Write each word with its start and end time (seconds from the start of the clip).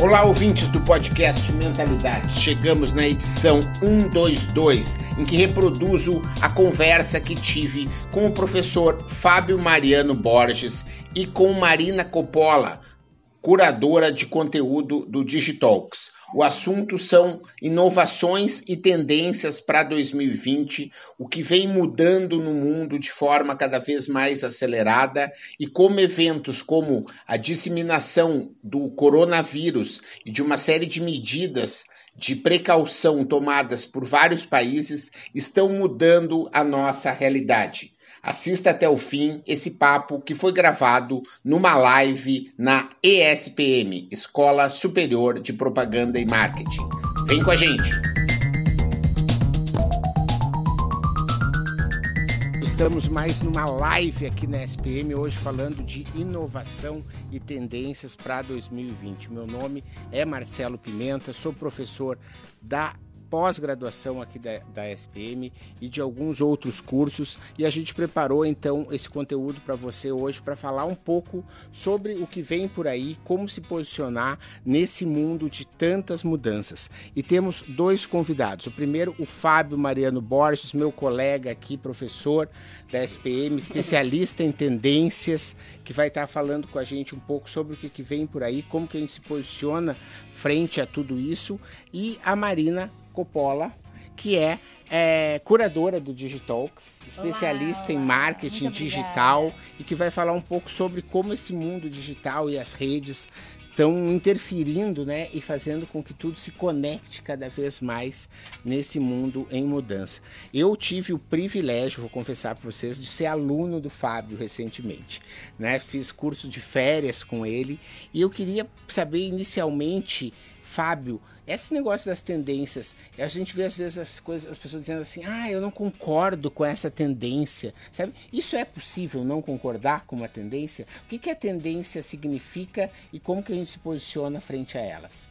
Olá, 0.00 0.22
ouvintes 0.22 0.68
do 0.68 0.80
podcast 0.82 1.52
Mentalidade. 1.54 2.32
Chegamos 2.32 2.94
na 2.94 3.04
edição 3.04 3.60
122, 3.60 4.96
em 5.18 5.24
que 5.24 5.36
reproduzo 5.36 6.22
a 6.40 6.48
conversa 6.48 7.20
que 7.20 7.34
tive 7.34 7.88
com 8.12 8.24
o 8.24 8.30
professor 8.30 8.96
Fábio 9.08 9.58
Mariano 9.58 10.14
Borges 10.14 10.86
e 11.16 11.26
com 11.26 11.52
Marina 11.52 12.04
Coppola, 12.04 12.80
curadora 13.42 14.12
de 14.12 14.24
conteúdo 14.26 15.04
do 15.04 15.24
Digitalks. 15.24 16.12
O 16.34 16.42
assunto 16.42 16.98
são 16.98 17.40
inovações 17.60 18.62
e 18.68 18.76
tendências 18.76 19.62
para 19.62 19.82
2020, 19.82 20.92
o 21.18 21.26
que 21.26 21.42
vem 21.42 21.66
mudando 21.66 22.38
no 22.38 22.52
mundo 22.52 22.98
de 22.98 23.10
forma 23.10 23.56
cada 23.56 23.78
vez 23.78 24.06
mais 24.06 24.44
acelerada 24.44 25.32
e 25.58 25.66
como 25.66 25.98
eventos 25.98 26.60
como 26.60 27.10
a 27.26 27.38
disseminação 27.38 28.54
do 28.62 28.90
coronavírus 28.90 30.02
e 30.26 30.30
de 30.30 30.42
uma 30.42 30.58
série 30.58 30.84
de 30.84 31.00
medidas 31.00 31.84
de 32.14 32.36
precaução 32.36 33.24
tomadas 33.24 33.86
por 33.86 34.04
vários 34.04 34.44
países 34.44 35.10
estão 35.34 35.70
mudando 35.70 36.50
a 36.52 36.62
nossa 36.62 37.10
realidade. 37.10 37.94
Assista 38.28 38.72
até 38.72 38.86
o 38.86 38.98
fim 38.98 39.42
esse 39.46 39.70
papo 39.70 40.20
que 40.20 40.34
foi 40.34 40.52
gravado 40.52 41.22
numa 41.42 41.74
live 41.74 42.52
na 42.58 42.90
ESPM, 43.02 44.06
Escola 44.10 44.68
Superior 44.68 45.40
de 45.40 45.54
Propaganda 45.54 46.20
e 46.20 46.26
Marketing. 46.26 46.86
Vem 47.26 47.42
com 47.42 47.50
a 47.50 47.56
gente! 47.56 47.90
Estamos 52.62 53.08
mais 53.08 53.40
numa 53.40 53.64
live 53.64 54.26
aqui 54.26 54.46
na 54.46 54.62
SPM, 54.62 55.14
hoje 55.14 55.38
falando 55.38 55.82
de 55.82 56.06
inovação 56.14 57.02
e 57.32 57.40
tendências 57.40 58.14
para 58.14 58.42
2020. 58.42 59.32
Meu 59.32 59.46
nome 59.46 59.82
é 60.12 60.26
Marcelo 60.26 60.76
Pimenta, 60.76 61.32
sou 61.32 61.54
professor 61.54 62.18
da 62.60 62.94
pós-graduação 63.30 64.20
aqui 64.20 64.38
da, 64.38 64.58
da 64.72 64.90
SPM 64.90 65.52
e 65.80 65.88
de 65.88 66.00
alguns 66.00 66.40
outros 66.40 66.80
cursos. 66.80 67.38
E 67.58 67.64
a 67.64 67.70
gente 67.70 67.94
preparou 67.94 68.44
então 68.44 68.86
esse 68.90 69.08
conteúdo 69.08 69.60
para 69.60 69.74
você 69.74 70.10
hoje 70.10 70.40
para 70.40 70.56
falar 70.56 70.84
um 70.84 70.94
pouco 70.94 71.44
sobre 71.70 72.14
o 72.14 72.26
que 72.26 72.42
vem 72.42 72.68
por 72.68 72.86
aí, 72.86 73.16
como 73.24 73.48
se 73.48 73.60
posicionar 73.60 74.38
nesse 74.64 75.04
mundo 75.04 75.48
de 75.48 75.66
tantas 75.66 76.22
mudanças. 76.22 76.90
E 77.14 77.22
temos 77.22 77.62
dois 77.62 78.06
convidados. 78.06 78.66
O 78.66 78.70
primeiro, 78.70 79.14
o 79.18 79.26
Fábio 79.26 79.78
Mariano 79.78 80.20
Borges, 80.20 80.72
meu 80.72 80.90
colega 80.90 81.50
aqui, 81.50 81.76
professor 81.76 82.48
da 82.90 83.04
SPM, 83.04 83.56
especialista 83.56 84.42
em 84.42 84.52
tendências, 84.52 85.54
que 85.84 85.92
vai 85.92 86.08
estar 86.08 86.26
falando 86.26 86.66
com 86.68 86.78
a 86.78 86.84
gente 86.84 87.14
um 87.14 87.20
pouco 87.20 87.48
sobre 87.48 87.74
o 87.74 87.76
que, 87.76 87.88
que 87.88 88.02
vem 88.02 88.26
por 88.26 88.42
aí, 88.42 88.62
como 88.62 88.88
que 88.88 88.96
a 88.96 89.00
gente 89.00 89.12
se 89.12 89.20
posiciona 89.20 89.96
frente 90.32 90.80
a 90.80 90.86
tudo 90.86 91.18
isso. 91.18 91.60
E 91.92 92.18
a 92.24 92.34
Marina 92.34 92.90
Coppola, 93.18 93.74
que 94.14 94.36
é, 94.36 94.60
é, 94.88 95.40
curadora 95.44 95.98
do 95.98 96.14
Digitalks, 96.14 97.00
especialista 97.08 97.90
olá, 97.90 97.94
olá. 97.94 98.04
em 98.04 98.06
marketing 98.06 98.70
digital 98.70 99.52
e 99.76 99.82
que 99.82 99.92
vai 99.96 100.08
falar 100.08 100.32
um 100.32 100.40
pouco 100.40 100.70
sobre 100.70 101.02
como 101.02 101.32
esse 101.32 101.52
mundo 101.52 101.90
digital 101.90 102.48
e 102.48 102.56
as 102.56 102.74
redes 102.74 103.26
estão 103.68 104.12
interferindo 104.12 105.04
né, 105.04 105.28
e 105.32 105.40
fazendo 105.40 105.84
com 105.84 106.00
que 106.00 106.14
tudo 106.14 106.38
se 106.38 106.52
conecte 106.52 107.22
cada 107.22 107.48
vez 107.48 107.80
mais 107.80 108.28
nesse 108.64 109.00
mundo 109.00 109.48
em 109.50 109.64
mudança. 109.64 110.20
Eu 110.54 110.76
tive 110.76 111.12
o 111.12 111.18
privilégio, 111.18 112.02
vou 112.02 112.10
confessar 112.10 112.54
para 112.54 112.70
vocês, 112.70 113.00
de 113.00 113.06
ser 113.06 113.26
aluno 113.26 113.80
do 113.80 113.90
Fábio 113.90 114.38
recentemente. 114.38 115.20
Né? 115.58 115.80
Fiz 115.80 116.12
curso 116.12 116.48
de 116.48 116.60
férias 116.60 117.24
com 117.24 117.44
ele 117.44 117.80
e 118.14 118.20
eu 118.20 118.30
queria 118.30 118.64
saber 118.86 119.26
inicialmente, 119.26 120.32
Fábio, 120.62 121.20
esse 121.48 121.72
negócio 121.72 122.10
das 122.10 122.22
tendências, 122.22 122.94
a 123.18 123.26
gente 123.28 123.56
vê 123.56 123.64
às 123.64 123.76
vezes 123.76 123.98
as 123.98 124.20
coisas, 124.20 124.50
as 124.50 124.58
pessoas 124.58 124.82
dizendo 124.82 125.00
assim, 125.00 125.24
ah, 125.24 125.50
eu 125.50 125.60
não 125.60 125.70
concordo 125.70 126.50
com 126.50 126.64
essa 126.64 126.90
tendência, 126.90 127.74
sabe? 127.90 128.12
Isso 128.32 128.54
é 128.54 128.64
possível 128.64 129.24
não 129.24 129.40
concordar 129.40 130.04
com 130.06 130.16
uma 130.16 130.28
tendência? 130.28 130.86
O 131.04 131.08
que, 131.08 131.18
que 131.18 131.30
a 131.30 131.34
tendência 131.34 132.02
significa 132.02 132.90
e 133.12 133.18
como 133.18 133.42
que 133.42 133.52
a 133.52 133.56
gente 133.56 133.70
se 133.70 133.78
posiciona 133.78 134.40
frente 134.40 134.76
a 134.76 134.80
elas? 134.80 135.28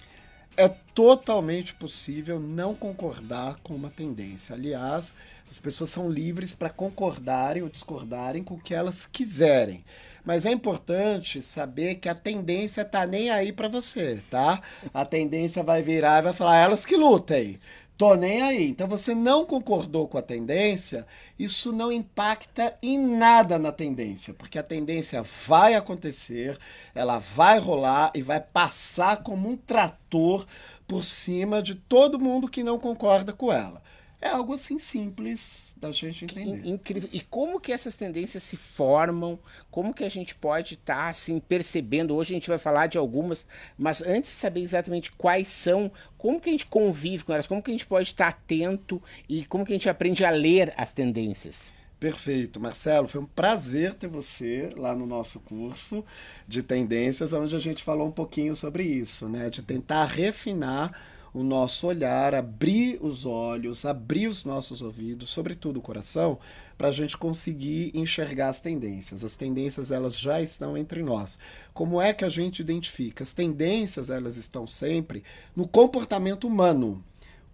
É 0.59 0.67
totalmente 0.67 1.75
possível 1.75 2.39
não 2.39 2.73
concordar 2.73 3.59
com 3.61 3.75
uma 3.75 3.91
tendência. 3.91 4.55
Aliás, 4.55 5.13
as 5.47 5.59
pessoas 5.59 5.91
são 5.91 6.09
livres 6.09 6.55
para 6.55 6.67
concordarem 6.67 7.61
ou 7.61 7.69
discordarem 7.69 8.43
com 8.43 8.55
o 8.55 8.59
que 8.59 8.73
elas 8.73 9.05
quiserem. 9.05 9.85
Mas 10.25 10.47
é 10.47 10.51
importante 10.51 11.43
saber 11.43 11.95
que 11.95 12.09
a 12.09 12.15
tendência 12.15 12.83
tá 12.83 13.05
nem 13.05 13.29
aí 13.29 13.53
para 13.53 13.67
você, 13.67 14.19
tá? 14.31 14.59
A 14.91 15.05
tendência 15.05 15.61
vai 15.61 15.83
virar 15.83 16.19
e 16.19 16.23
vai 16.23 16.33
falar, 16.33 16.57
elas 16.57 16.83
que 16.85 16.95
lutem. 16.95 17.59
Tô 17.97 18.13
nem 18.13 18.43
aí. 18.43 18.69
Então 18.69 18.87
você 18.87 19.15
não 19.15 19.43
concordou 19.43 20.07
com 20.07 20.19
a 20.19 20.21
tendência, 20.21 21.05
isso 21.37 21.73
não 21.73 21.91
impacta 21.91 22.77
em 22.81 22.99
nada 22.99 23.57
na 23.57 23.71
tendência, 23.71 24.35
porque 24.35 24.59
a 24.59 24.63
tendência 24.63 25.23
vai 25.47 25.73
acontecer, 25.73 26.59
ela 26.93 27.17
vai 27.17 27.57
rolar 27.57 28.11
e 28.13 28.21
vai 28.21 28.39
passar 28.39 29.23
como 29.23 29.49
um 29.49 29.57
trator 29.57 30.45
por 30.87 31.03
cima 31.03 31.61
de 31.61 31.73
todo 31.73 32.19
mundo 32.19 32.47
que 32.47 32.63
não 32.63 32.77
concorda 32.77 33.33
com 33.33 33.51
ela. 33.51 33.81
É 34.19 34.29
algo 34.29 34.53
assim 34.53 34.79
simples 34.79 35.75
da 35.77 35.91
gente 35.91 36.25
entender. 36.25 36.67
Incrível. 36.67 37.07
E 37.13 37.21
como 37.21 37.59
que 37.59 37.71
essas 37.71 37.95
tendências 37.95 38.43
se 38.43 38.57
formam? 38.57 39.37
Como 39.69 39.93
que 39.93 40.03
a 40.03 40.09
gente 40.09 40.33
pode 40.33 40.73
estar 40.73 40.95
tá, 40.95 41.09
assim 41.09 41.39
percebendo? 41.39 42.15
Hoje 42.15 42.33
a 42.33 42.35
gente 42.35 42.49
vai 42.49 42.57
falar 42.57 42.87
de 42.87 42.97
algumas, 42.97 43.45
mas 43.77 44.01
antes 44.01 44.31
de 44.31 44.37
saber 44.37 44.61
exatamente 44.61 45.11
quais 45.11 45.47
são, 45.47 45.91
como 46.17 46.41
que 46.41 46.49
a 46.49 46.51
gente 46.51 46.65
convive 46.65 47.23
com 47.23 47.33
elas? 47.33 47.45
Como 47.45 47.61
que 47.61 47.69
a 47.69 47.73
gente 47.73 47.85
pode 47.85 48.09
estar 48.09 48.31
tá 48.31 48.37
atento 48.37 49.01
e 49.29 49.45
como 49.45 49.63
que 49.63 49.71
a 49.71 49.75
gente 49.75 49.89
aprende 49.89 50.25
a 50.25 50.31
ler 50.31 50.73
as 50.75 50.91
tendências? 50.91 51.71
Perfeito, 51.99 52.59
Marcelo. 52.59 53.07
Foi 53.07 53.21
um 53.21 53.25
prazer 53.25 53.93
ter 53.95 54.07
você 54.07 54.69
lá 54.75 54.95
no 54.95 55.05
nosso 55.05 55.39
curso 55.39 56.05
de 56.47 56.61
tendências, 56.61 57.33
onde 57.33 57.55
a 57.55 57.59
gente 57.59 57.83
falou 57.83 58.07
um 58.07 58.11
pouquinho 58.11 58.55
sobre 58.55 58.83
isso, 58.83 59.27
né? 59.27 59.49
De 59.49 59.63
tentar 59.63 60.05
refinar 60.05 60.91
o 61.33 61.43
nosso 61.43 61.87
olhar, 61.87 62.33
abrir 62.33 62.97
os 63.01 63.25
olhos, 63.25 63.85
abrir 63.85 64.27
os 64.27 64.43
nossos 64.43 64.81
ouvidos, 64.81 65.29
sobretudo 65.29 65.77
o 65.77 65.81
coração, 65.81 66.39
para 66.77 66.89
a 66.89 66.91
gente 66.91 67.17
conseguir 67.17 67.91
enxergar 67.93 68.49
as 68.49 68.61
tendências. 68.61 69.23
As 69.23 69.35
tendências 69.35 69.91
elas 69.91 70.17
já 70.17 70.41
estão 70.41 70.77
entre 70.77 71.01
nós. 71.03 71.37
Como 71.73 72.01
é 72.01 72.13
que 72.13 72.25
a 72.25 72.29
gente 72.29 72.59
identifica? 72.59 73.23
As 73.23 73.33
tendências 73.33 74.09
elas 74.09 74.37
estão 74.37 74.67
sempre 74.67 75.23
no 75.55 75.67
comportamento 75.67 76.47
humano. 76.47 77.03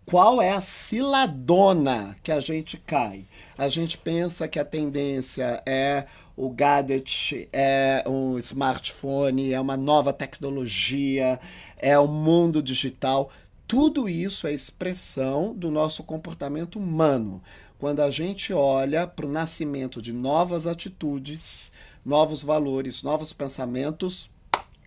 Qual 0.05 0.41
é 0.41 0.51
a 0.51 0.59
ciladona 0.59 2.17
que 2.21 2.31
a 2.31 2.41
gente 2.41 2.77
cai? 2.77 3.25
A 3.57 3.69
gente 3.69 3.97
pensa 3.97 4.49
que 4.49 4.59
a 4.59 4.65
tendência 4.65 5.63
é 5.65 6.05
o 6.35 6.49
gadget, 6.49 7.47
é 7.53 8.03
um 8.07 8.37
smartphone, 8.37 9.53
é 9.53 9.61
uma 9.61 9.77
nova 9.77 10.11
tecnologia, 10.11 11.39
é 11.77 11.97
o 11.97 12.07
mundo 12.07 12.61
digital. 12.61 13.29
Tudo 13.67 14.07
isso 14.07 14.45
é 14.45 14.53
expressão 14.53 15.53
do 15.53 15.71
nosso 15.71 16.03
comportamento 16.03 16.77
humano. 16.77 17.41
Quando 17.79 18.01
a 18.01 18.09
gente 18.09 18.53
olha 18.53 19.07
para 19.07 19.25
o 19.25 19.31
nascimento 19.31 20.01
de 20.01 20.13
novas 20.13 20.67
atitudes, 20.67 21.71
novos 22.05 22.43
valores, 22.43 23.03
novos 23.03 23.33
pensamentos, 23.33 24.29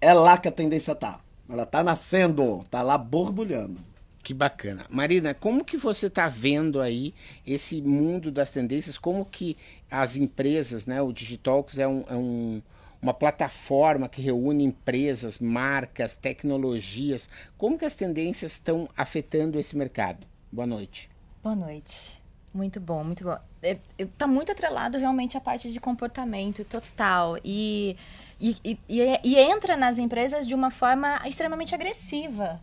é 0.00 0.12
lá 0.12 0.38
que 0.38 0.48
a 0.48 0.52
tendência 0.52 0.92
está. 0.92 1.20
Ela 1.48 1.62
está 1.62 1.82
nascendo, 1.82 2.62
está 2.62 2.82
lá 2.82 2.98
borbulhando. 2.98 3.80
Que 4.22 4.34
bacana. 4.34 4.84
Marina, 4.88 5.32
como 5.34 5.64
que 5.64 5.76
você 5.76 6.06
está 6.06 6.28
vendo 6.28 6.80
aí 6.80 7.14
esse 7.46 7.80
mundo 7.80 8.32
das 8.32 8.50
tendências? 8.50 8.98
Como 8.98 9.24
que 9.24 9.56
as 9.88 10.16
empresas, 10.16 10.84
né? 10.84 11.00
O 11.00 11.12
Digitalks 11.12 11.78
é 11.78 11.86
um, 11.86 12.04
é 12.08 12.16
um 12.16 12.60
uma 13.06 13.14
plataforma 13.14 14.08
que 14.08 14.20
reúne 14.20 14.64
empresas, 14.64 15.38
marcas, 15.38 16.16
tecnologias. 16.16 17.28
Como 17.56 17.78
que 17.78 17.84
as 17.84 17.94
tendências 17.94 18.52
estão 18.52 18.88
afetando 18.96 19.60
esse 19.60 19.76
mercado? 19.76 20.26
Boa 20.50 20.66
noite. 20.66 21.08
Boa 21.40 21.54
noite. 21.54 22.20
Muito 22.52 22.80
bom, 22.80 23.04
muito 23.04 23.22
bom. 23.22 23.38
É, 23.62 23.78
é, 23.96 24.26
muito 24.26 24.50
atrelado 24.50 24.98
realmente 24.98 25.36
à 25.36 25.40
parte 25.40 25.70
de 25.70 25.78
comportamento 25.78 26.64
total. 26.64 27.38
E, 27.44 27.96
e, 28.40 28.56
e, 28.64 29.20
e 29.22 29.36
entra 29.38 29.76
nas 29.76 29.98
empresas 29.98 30.44
de 30.44 30.54
uma 30.54 30.70
forma 30.70 31.20
extremamente 31.28 31.74
agressiva 31.74 32.60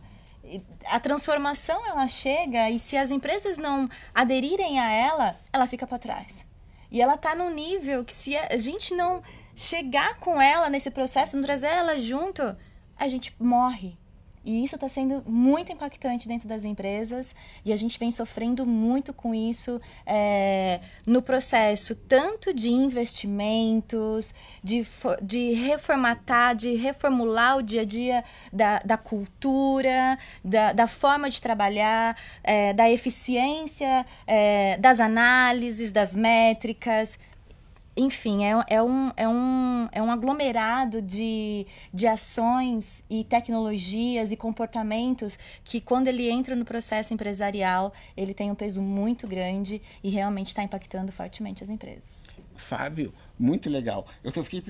a 0.84 1.00
transformação 1.00 1.86
ela 1.86 2.06
chega 2.06 2.68
e 2.68 2.78
se 2.78 2.98
as 2.98 3.10
empresas 3.10 3.56
não 3.56 3.88
aderirem 4.14 4.78
a 4.78 4.90
ela, 4.90 5.40
ela 5.50 5.66
fica 5.66 5.86
para 5.86 5.98
trás. 5.98 6.46
E 6.90 7.00
ela 7.00 7.14
está 7.14 7.34
num 7.34 7.48
nível 7.48 8.04
que 8.04 8.12
se 8.12 8.36
a 8.36 8.58
gente 8.58 8.94
não 8.94 9.22
chegar 9.54 10.18
com 10.18 10.40
ela 10.40 10.68
nesse 10.68 10.90
processo, 10.90 11.36
não 11.36 11.42
trazer 11.42 11.68
ela 11.68 11.98
junto, 11.98 12.56
a 12.96 13.08
gente 13.08 13.34
morre. 13.38 13.96
E 14.44 14.62
isso 14.62 14.74
está 14.74 14.88
sendo 14.90 15.22
muito 15.26 15.72
impactante 15.72 16.28
dentro 16.28 16.46
das 16.46 16.66
empresas 16.66 17.34
e 17.64 17.72
a 17.72 17.76
gente 17.76 17.98
vem 17.98 18.10
sofrendo 18.10 18.66
muito 18.66 19.10
com 19.14 19.34
isso 19.34 19.80
é, 20.04 20.80
no 21.06 21.22
processo, 21.22 21.94
tanto 21.94 22.52
de 22.52 22.70
investimentos, 22.70 24.34
de, 24.62 24.86
de 25.22 25.52
reformatar, 25.52 26.54
de 26.54 26.74
reformular 26.74 27.56
o 27.56 27.62
dia 27.62 27.80
a 27.80 27.84
dia 27.86 28.22
da, 28.52 28.80
da 28.80 28.98
cultura, 28.98 30.18
da, 30.44 30.74
da 30.74 30.86
forma 30.86 31.30
de 31.30 31.40
trabalhar, 31.40 32.14
é, 32.42 32.74
da 32.74 32.90
eficiência 32.90 34.04
é, 34.26 34.76
das 34.76 35.00
análises, 35.00 35.90
das 35.90 36.14
métricas 36.14 37.18
enfim, 37.96 38.44
é, 38.44 38.52
é, 38.68 38.82
um, 38.82 39.12
é, 39.16 39.28
um, 39.28 39.88
é 39.92 40.02
um 40.02 40.10
aglomerado 40.10 41.00
de, 41.00 41.66
de 41.92 42.06
ações 42.06 43.04
e 43.08 43.22
tecnologias 43.22 44.32
e 44.32 44.36
comportamentos 44.36 45.38
que, 45.62 45.80
quando 45.80 46.08
ele 46.08 46.28
entra 46.28 46.56
no 46.56 46.64
processo 46.64 47.14
empresarial, 47.14 47.92
ele 48.16 48.34
tem 48.34 48.50
um 48.50 48.54
peso 48.54 48.82
muito 48.82 49.28
grande 49.28 49.80
e 50.02 50.10
realmente 50.10 50.48
está 50.48 50.62
impactando 50.62 51.12
fortemente 51.12 51.62
as 51.62 51.70
empresas. 51.70 52.24
Fábio, 52.64 53.12
muito 53.38 53.68
legal. 53.68 54.06
Eu 54.22 54.32
tô, 54.32 54.42
fiquei 54.42 54.62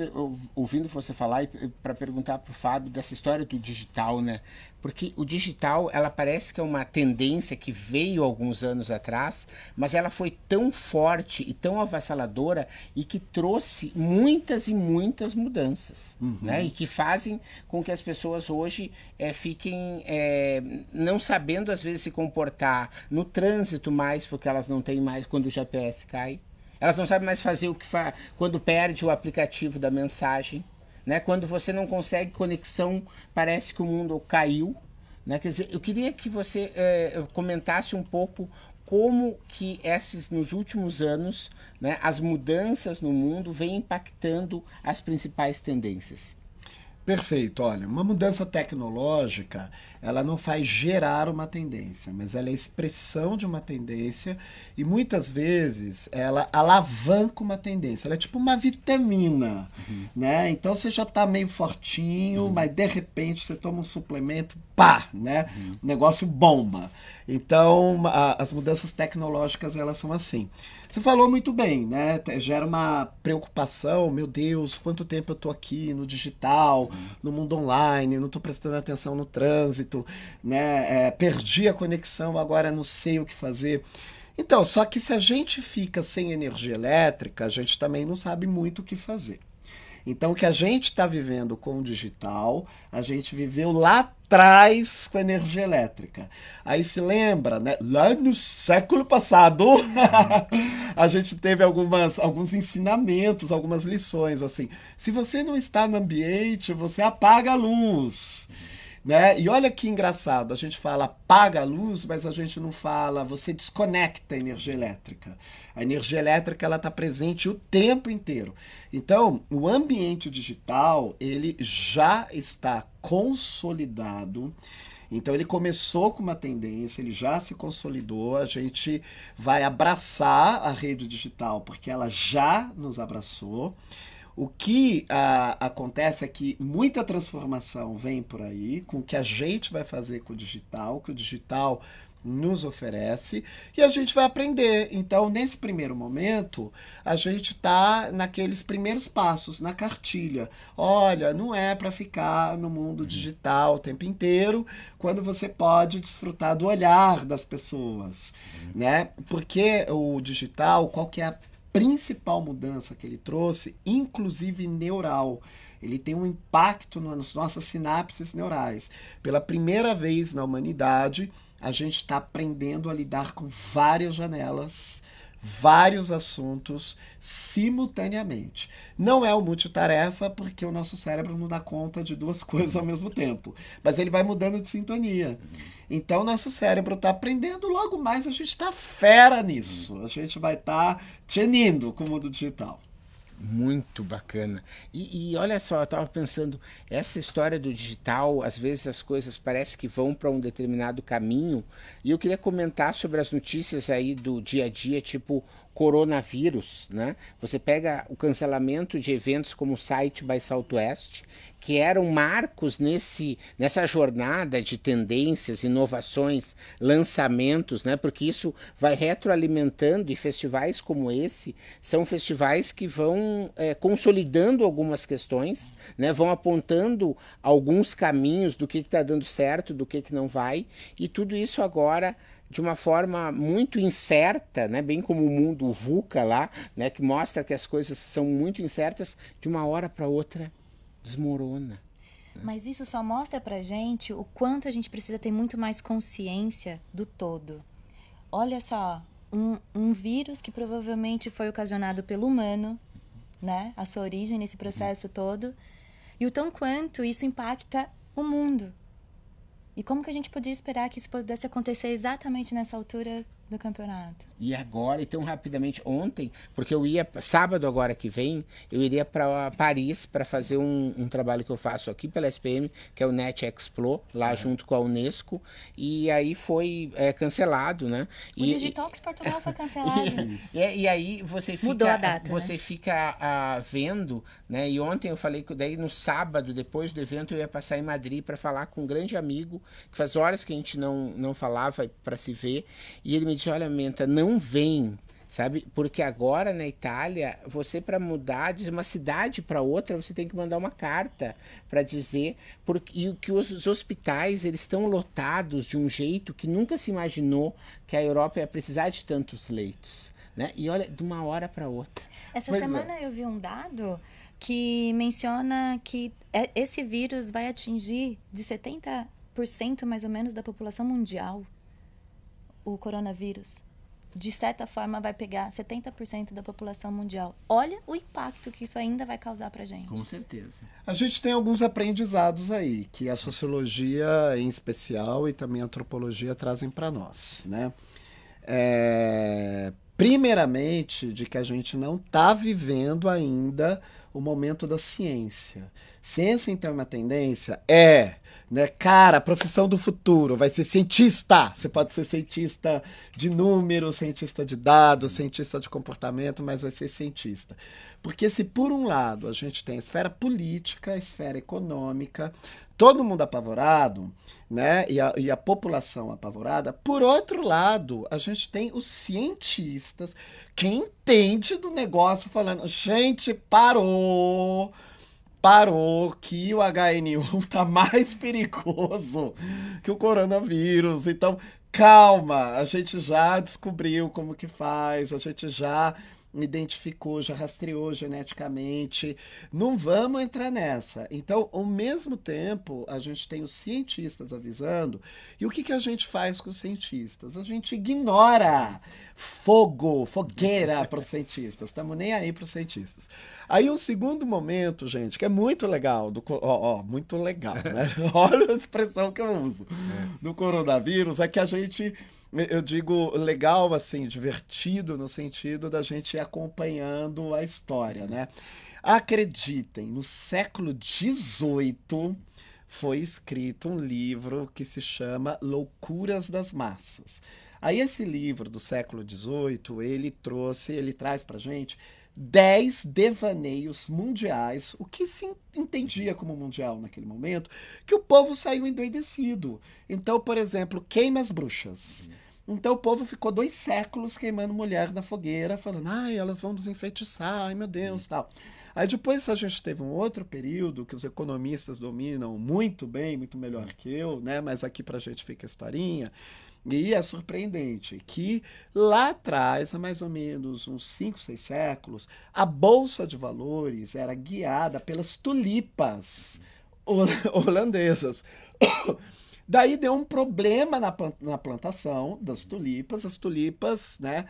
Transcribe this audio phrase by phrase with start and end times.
[0.55, 1.47] ouvindo você falar
[1.83, 4.41] para perguntar para o Fábio dessa história do digital, né?
[4.83, 9.95] Porque o digital, ela parece que é uma tendência que veio alguns anos atrás, mas
[9.95, 16.39] ela foi tão forte e tão avassaladora e que trouxe muitas e muitas mudanças, uhum.
[16.43, 16.65] né?
[16.65, 20.63] E que fazem com que as pessoas hoje é, fiquem é,
[20.93, 25.47] não sabendo às vezes se comportar no trânsito mais, porque elas não têm mais quando
[25.47, 26.41] o GPS cai.
[26.81, 30.65] Elas não sabem mais fazer o que faz quando perde o aplicativo da mensagem.
[31.05, 31.21] Né?
[31.21, 33.03] Quando você não consegue conexão,
[33.35, 34.77] parece que o mundo caiu.
[35.27, 35.39] Né?
[35.39, 38.49] Quer dizer, eu queria que você é, comentasse um pouco
[38.85, 41.51] como que esses nos últimos anos,
[41.81, 46.37] né, as mudanças no mundo vêm impactando as principais tendências.
[47.05, 47.63] Perfeito.
[47.63, 49.71] Olha, uma mudança tecnológica,
[50.01, 54.39] ela não faz gerar uma tendência, mas ela é expressão de uma tendência
[54.77, 58.09] e muitas vezes ela alavanca uma tendência.
[58.09, 60.09] Ela é tipo uma vitamina, uhum.
[60.17, 60.51] né?
[60.51, 62.53] Então você já está meio fortinho, uhum.
[62.53, 65.47] mas de repente você toma um suplemento, pá, né?
[65.57, 65.79] Uhum.
[65.83, 66.91] O negócio bomba.
[67.27, 70.49] Então, a, as mudanças tecnológicas, elas são assim.
[70.89, 72.23] Você falou muito bem, né?
[72.39, 76.91] Gera uma preocupação, meu Deus, quanto tempo eu estou aqui no digital,
[77.23, 80.05] no mundo online, não estou prestando atenção no trânsito,
[80.43, 81.07] né?
[81.07, 83.83] É, perdi a conexão, agora não sei o que fazer.
[84.37, 88.47] Então, só que se a gente fica sem energia elétrica, a gente também não sabe
[88.47, 89.41] muito o que fazer.
[90.07, 95.09] Então, o que a gente está vivendo com o digital, a gente viveu lá atrás
[95.09, 96.29] com a energia elétrica.
[96.65, 97.77] Aí se lembra, né?
[97.81, 99.65] Lá no século passado,
[100.95, 104.69] a gente teve algumas, alguns ensinamentos, algumas lições, assim.
[104.97, 108.49] Se você não está no ambiente, você apaga a luz.
[109.05, 109.39] Né?
[109.39, 113.23] E olha que engraçado, a gente fala apaga a luz, mas a gente não fala
[113.23, 115.37] você desconecta a energia elétrica.
[115.77, 118.55] A energia elétrica ela está presente o tempo inteiro.
[118.91, 124.55] Então, o ambiente digital ele já está consolidado.
[125.11, 129.03] Então ele começou com uma tendência, ele já se consolidou, a gente
[129.37, 133.77] vai abraçar a rede digital porque ela já nos abraçou.
[134.37, 139.23] O que a, acontece é que muita transformação vem por aí, com o que a
[139.23, 141.81] gente vai fazer com o digital, que o digital
[142.25, 143.45] nos oferece
[143.77, 144.89] e a gente vai aprender.
[144.91, 146.73] Então, nesse primeiro momento,
[147.05, 150.49] a gente está naqueles primeiros passos, na cartilha.
[150.77, 154.67] Olha, não é para ficar no mundo digital o tempo inteiro,
[154.97, 158.33] quando você pode desfrutar do olhar das pessoas,
[158.75, 159.11] né?
[159.27, 161.39] Porque o digital, qual que é a
[161.75, 165.43] principal mudança que ele trouxe, inclusive neural.
[165.83, 168.89] Ele tem um impacto nas nossas sinapses neurais.
[169.21, 175.03] Pela primeira vez na humanidade, a gente está aprendendo a lidar com várias janelas,
[175.45, 178.71] vários assuntos simultaneamente.
[178.97, 182.85] Não é o multitarefa, porque o nosso cérebro não dá conta de duas coisas ao
[182.85, 185.39] mesmo tempo, mas ele vai mudando de sintonia.
[185.91, 190.01] Então, nosso cérebro está aprendendo, logo mais a gente está fera nisso.
[190.03, 192.81] A gente vai estar tá tinindo com o mundo digital.
[193.39, 194.63] Muito bacana.
[194.93, 199.37] E, e, olha só, eu estava pensando, essa história do digital, às vezes as coisas
[199.37, 201.65] parecem que vão para um determinado caminho,
[202.03, 207.17] e eu queria comentar sobre as notícias aí do dia a dia, tipo coronavírus, né?
[207.41, 211.25] Você pega o cancelamento de eventos como o Site by Southwest,
[211.61, 217.97] que eram marcos nesse, nessa jornada de tendências, inovações, lançamentos, né?
[217.97, 225.05] Porque isso vai retroalimentando e festivais como esse são festivais que vão é, consolidando algumas
[225.05, 226.13] questões, né?
[226.13, 230.67] Vão apontando alguns caminhos do que está dando certo, do que, que não vai,
[230.99, 232.15] e tudo isso agora
[232.49, 234.81] de uma forma muito incerta, né?
[234.83, 236.91] bem como o mundo VUCA lá, né?
[236.91, 240.53] que mostra que as coisas são muito incertas, de uma hora para outra
[241.03, 241.81] desmorona.
[242.35, 242.41] Né?
[242.43, 246.81] Mas isso só mostra para gente o quanto a gente precisa ter muito mais consciência
[246.93, 247.63] do todo.
[248.31, 252.79] Olha só, um, um vírus que provavelmente foi ocasionado pelo humano,
[253.41, 253.73] né?
[253.77, 255.55] a sua origem nesse processo todo,
[256.21, 258.73] e o tão quanto isso impacta o mundo
[259.77, 263.25] E como que a gente podia esperar que isso pudesse acontecer exatamente nessa altura
[263.55, 264.27] do campeonato?
[264.39, 269.51] E agora, então, rapidamente, ontem, porque eu ia, sábado agora que vem, eu iria para
[269.53, 273.13] Paris para fazer um, um, trabalho que eu faço aqui pela SPM, que é o
[273.13, 274.37] Net Explo, lá uhum.
[274.37, 275.41] junto com a Unesco,
[275.77, 278.07] e aí foi é, cancelado, né?
[278.37, 279.95] O e, Digitalks Portugal foi cancelado.
[280.55, 282.59] E, e, e, aí você fica, Mudou a data, você né?
[282.59, 284.69] fica uh, vendo, né?
[284.69, 287.83] E ontem eu falei que daí no sábado, depois do evento, eu ia passar em
[287.83, 291.35] Madrid para falar com um grande amigo que faz horas que a gente não, não
[291.35, 292.67] falava para se ver.
[293.05, 294.99] E ele me disse: Olha, Menta, não vem
[295.35, 295.67] sabe?
[295.75, 300.37] Porque agora na Itália, você para mudar de uma cidade para outra, você tem que
[300.37, 301.35] mandar uma carta
[301.69, 306.91] para dizer porque que os hospitais eles estão lotados de um jeito que nunca se
[306.91, 310.53] imaginou que a Europa ia precisar de tantos leitos, né?
[310.55, 312.05] E olha, de uma hora para outra.
[312.33, 312.67] Essa pois é.
[312.67, 313.05] semana é.
[313.05, 314.01] eu vi um dado
[314.39, 319.09] que menciona que é, esse vírus vai atingir de 70
[319.49, 321.45] cento mais ou menos da população mundial,
[322.65, 323.63] o coronavírus.
[324.17, 327.35] De certa forma, vai pegar 70% da população mundial.
[327.49, 329.89] Olha o impacto que isso ainda vai causar para gente.
[329.89, 330.63] Com certeza.
[330.87, 334.07] A gente tem alguns aprendizados aí, que a sociologia
[334.37, 337.73] em especial e também a antropologia trazem para nós, né?
[338.47, 345.73] É, primeiramente, de que a gente não está vivendo ainda o momento da ciência.
[346.01, 347.61] Ciência, então, é uma tendência?
[347.67, 348.17] É
[348.51, 348.69] né?
[348.69, 351.53] Cara, profissão do futuro vai ser cientista.
[351.55, 352.83] Você pode ser cientista
[353.17, 357.57] de números, cientista de dados, cientista de comportamento, mas vai ser cientista.
[358.03, 362.33] Porque se por um lado a gente tem a esfera política, a esfera econômica,
[362.77, 364.13] todo mundo apavorado,
[364.51, 364.85] né?
[364.89, 370.15] E a, e a população apavorada, por outro lado, a gente tem os cientistas,
[370.55, 374.73] quem entende do negócio, falando, gente, parou
[375.45, 379.35] parou que o HN1 está mais perigoso
[379.83, 381.07] que o coronavírus.
[381.07, 381.37] Então,
[381.71, 385.95] calma, a gente já descobriu como que faz, a gente já
[386.43, 389.17] identificou, já rastreou geneticamente.
[389.53, 391.07] Não vamos entrar nessa.
[391.11, 395.01] Então, ao mesmo tempo, a gente tem os cientistas avisando.
[395.41, 397.37] E o que, que a gente faz com os cientistas?
[397.37, 398.81] A gente ignora
[399.15, 401.71] fogo, fogueira para os cientistas.
[401.71, 403.09] Estamos nem aí para os cientistas.
[403.49, 407.89] Aí um segundo momento, gente, que é muito legal, do, ó, ó muito legal, né?
[408.13, 409.67] Olha a expressão que eu uso
[410.21, 411.95] do coronavírus, é que a gente
[412.51, 418.29] eu digo legal, assim, divertido no sentido da gente ir acompanhando a história, né?
[418.83, 422.17] Acreditem, no século XVIII
[422.67, 427.23] foi escrito um livro que se chama Loucuras das Massas.
[427.63, 431.79] Aí esse livro do século XVIII, ele trouxe, ele traz para gente
[432.17, 437.51] dez devaneios mundiais, o que se entendia como mundial naquele momento,
[437.87, 439.61] que o povo saiu endoidecido.
[439.89, 442.09] Então, por exemplo, queima as bruxas.
[442.09, 446.53] Uhum então o povo ficou dois séculos queimando mulher na fogueira, falando, ai, elas vão
[446.53, 448.29] nos enfeitiçar, ai meu Deus, tal.
[448.75, 453.39] Aí depois a gente teve um outro período que os economistas dominam muito bem, muito
[453.39, 454.41] melhor que eu, né?
[454.41, 456.11] Mas aqui pra gente fica a historinha.
[456.67, 458.43] E é surpreendente que
[458.75, 464.15] lá atrás, há mais ou menos uns 5, 6 séculos, a bolsa de valores era
[464.15, 466.41] guiada pelas tulipas
[467.33, 468.25] holandesas.
[469.47, 474.27] Daí deu um problema na, na plantação das tulipas, as tulipas, né?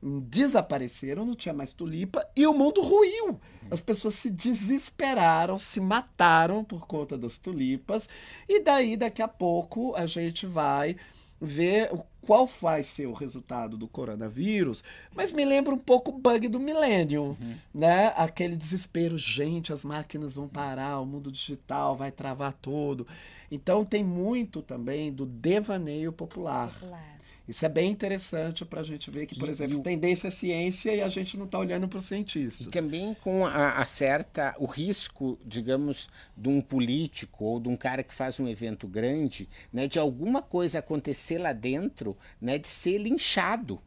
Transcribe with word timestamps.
desapareceram, 0.00 1.24
não 1.24 1.34
tinha 1.34 1.52
mais 1.52 1.72
tulipa 1.72 2.24
e 2.36 2.46
o 2.46 2.54
mundo 2.54 2.80
ruiu. 2.80 3.40
As 3.70 3.80
pessoas 3.80 4.14
se 4.14 4.30
desesperaram, 4.30 5.58
se 5.58 5.80
mataram 5.80 6.64
por 6.64 6.86
conta 6.86 7.18
das 7.18 7.38
tulipas 7.38 8.08
e 8.48 8.62
daí 8.62 8.96
daqui 8.96 9.20
a 9.20 9.28
pouco 9.28 9.94
a 9.96 10.06
gente 10.06 10.46
vai 10.46 10.96
ver 11.40 11.90
qual 12.22 12.46
vai 12.60 12.82
ser 12.82 13.06
o 13.06 13.12
resultado 13.12 13.76
do 13.76 13.86
coronavírus, 13.86 14.82
mas 15.14 15.32
me 15.32 15.44
lembra 15.44 15.72
um 15.72 15.78
pouco 15.78 16.10
o 16.10 16.18
bug 16.18 16.48
do 16.48 16.58
milênio, 16.58 17.36
uhum. 17.40 17.56
né? 17.72 18.12
Aquele 18.16 18.56
desespero, 18.56 19.16
gente, 19.16 19.72
as 19.72 19.84
máquinas 19.84 20.34
vão 20.34 20.48
parar, 20.48 21.00
o 21.00 21.06
mundo 21.06 21.30
digital 21.30 21.96
vai 21.96 22.10
travar 22.10 22.52
tudo. 22.54 23.06
Então 23.50 23.84
tem 23.84 24.04
muito 24.04 24.62
também 24.62 25.12
do 25.12 25.24
devaneio 25.26 26.12
popular. 26.12 26.72
popular. 26.72 27.18
Isso 27.48 27.64
é 27.64 27.68
bem 27.68 27.90
interessante 27.90 28.62
para 28.62 28.82
a 28.82 28.84
gente 28.84 29.10
ver 29.10 29.24
que, 29.24 29.34
por 29.38 29.48
e, 29.48 29.50
exemplo, 29.50 29.78
e 29.78 29.80
o... 29.80 29.82
tendência 29.82 30.28
é 30.28 30.30
ciência 30.30 30.94
e 30.94 31.00
a 31.00 31.08
gente 31.08 31.34
não 31.38 31.46
está 31.46 31.58
olhando 31.58 31.88
para 31.88 31.98
os 31.98 32.04
cientistas. 32.04 32.66
E 32.66 32.70
também 32.70 33.14
com 33.14 33.46
a, 33.46 33.72
a, 33.72 33.86
certa, 33.86 34.54
o 34.58 34.66
risco, 34.66 35.38
digamos, 35.46 36.10
de 36.36 36.50
um 36.50 36.60
político 36.60 37.46
ou 37.46 37.58
de 37.58 37.70
um 37.70 37.76
cara 37.76 38.02
que 38.02 38.12
faz 38.12 38.38
um 38.38 38.46
evento 38.46 38.86
grande, 38.86 39.48
né, 39.72 39.88
de 39.88 39.98
alguma 39.98 40.42
coisa 40.42 40.80
acontecer 40.80 41.38
lá 41.38 41.54
dentro, 41.54 42.18
né, 42.38 42.58
de 42.58 42.68
ser 42.68 42.98
linchado 42.98 43.80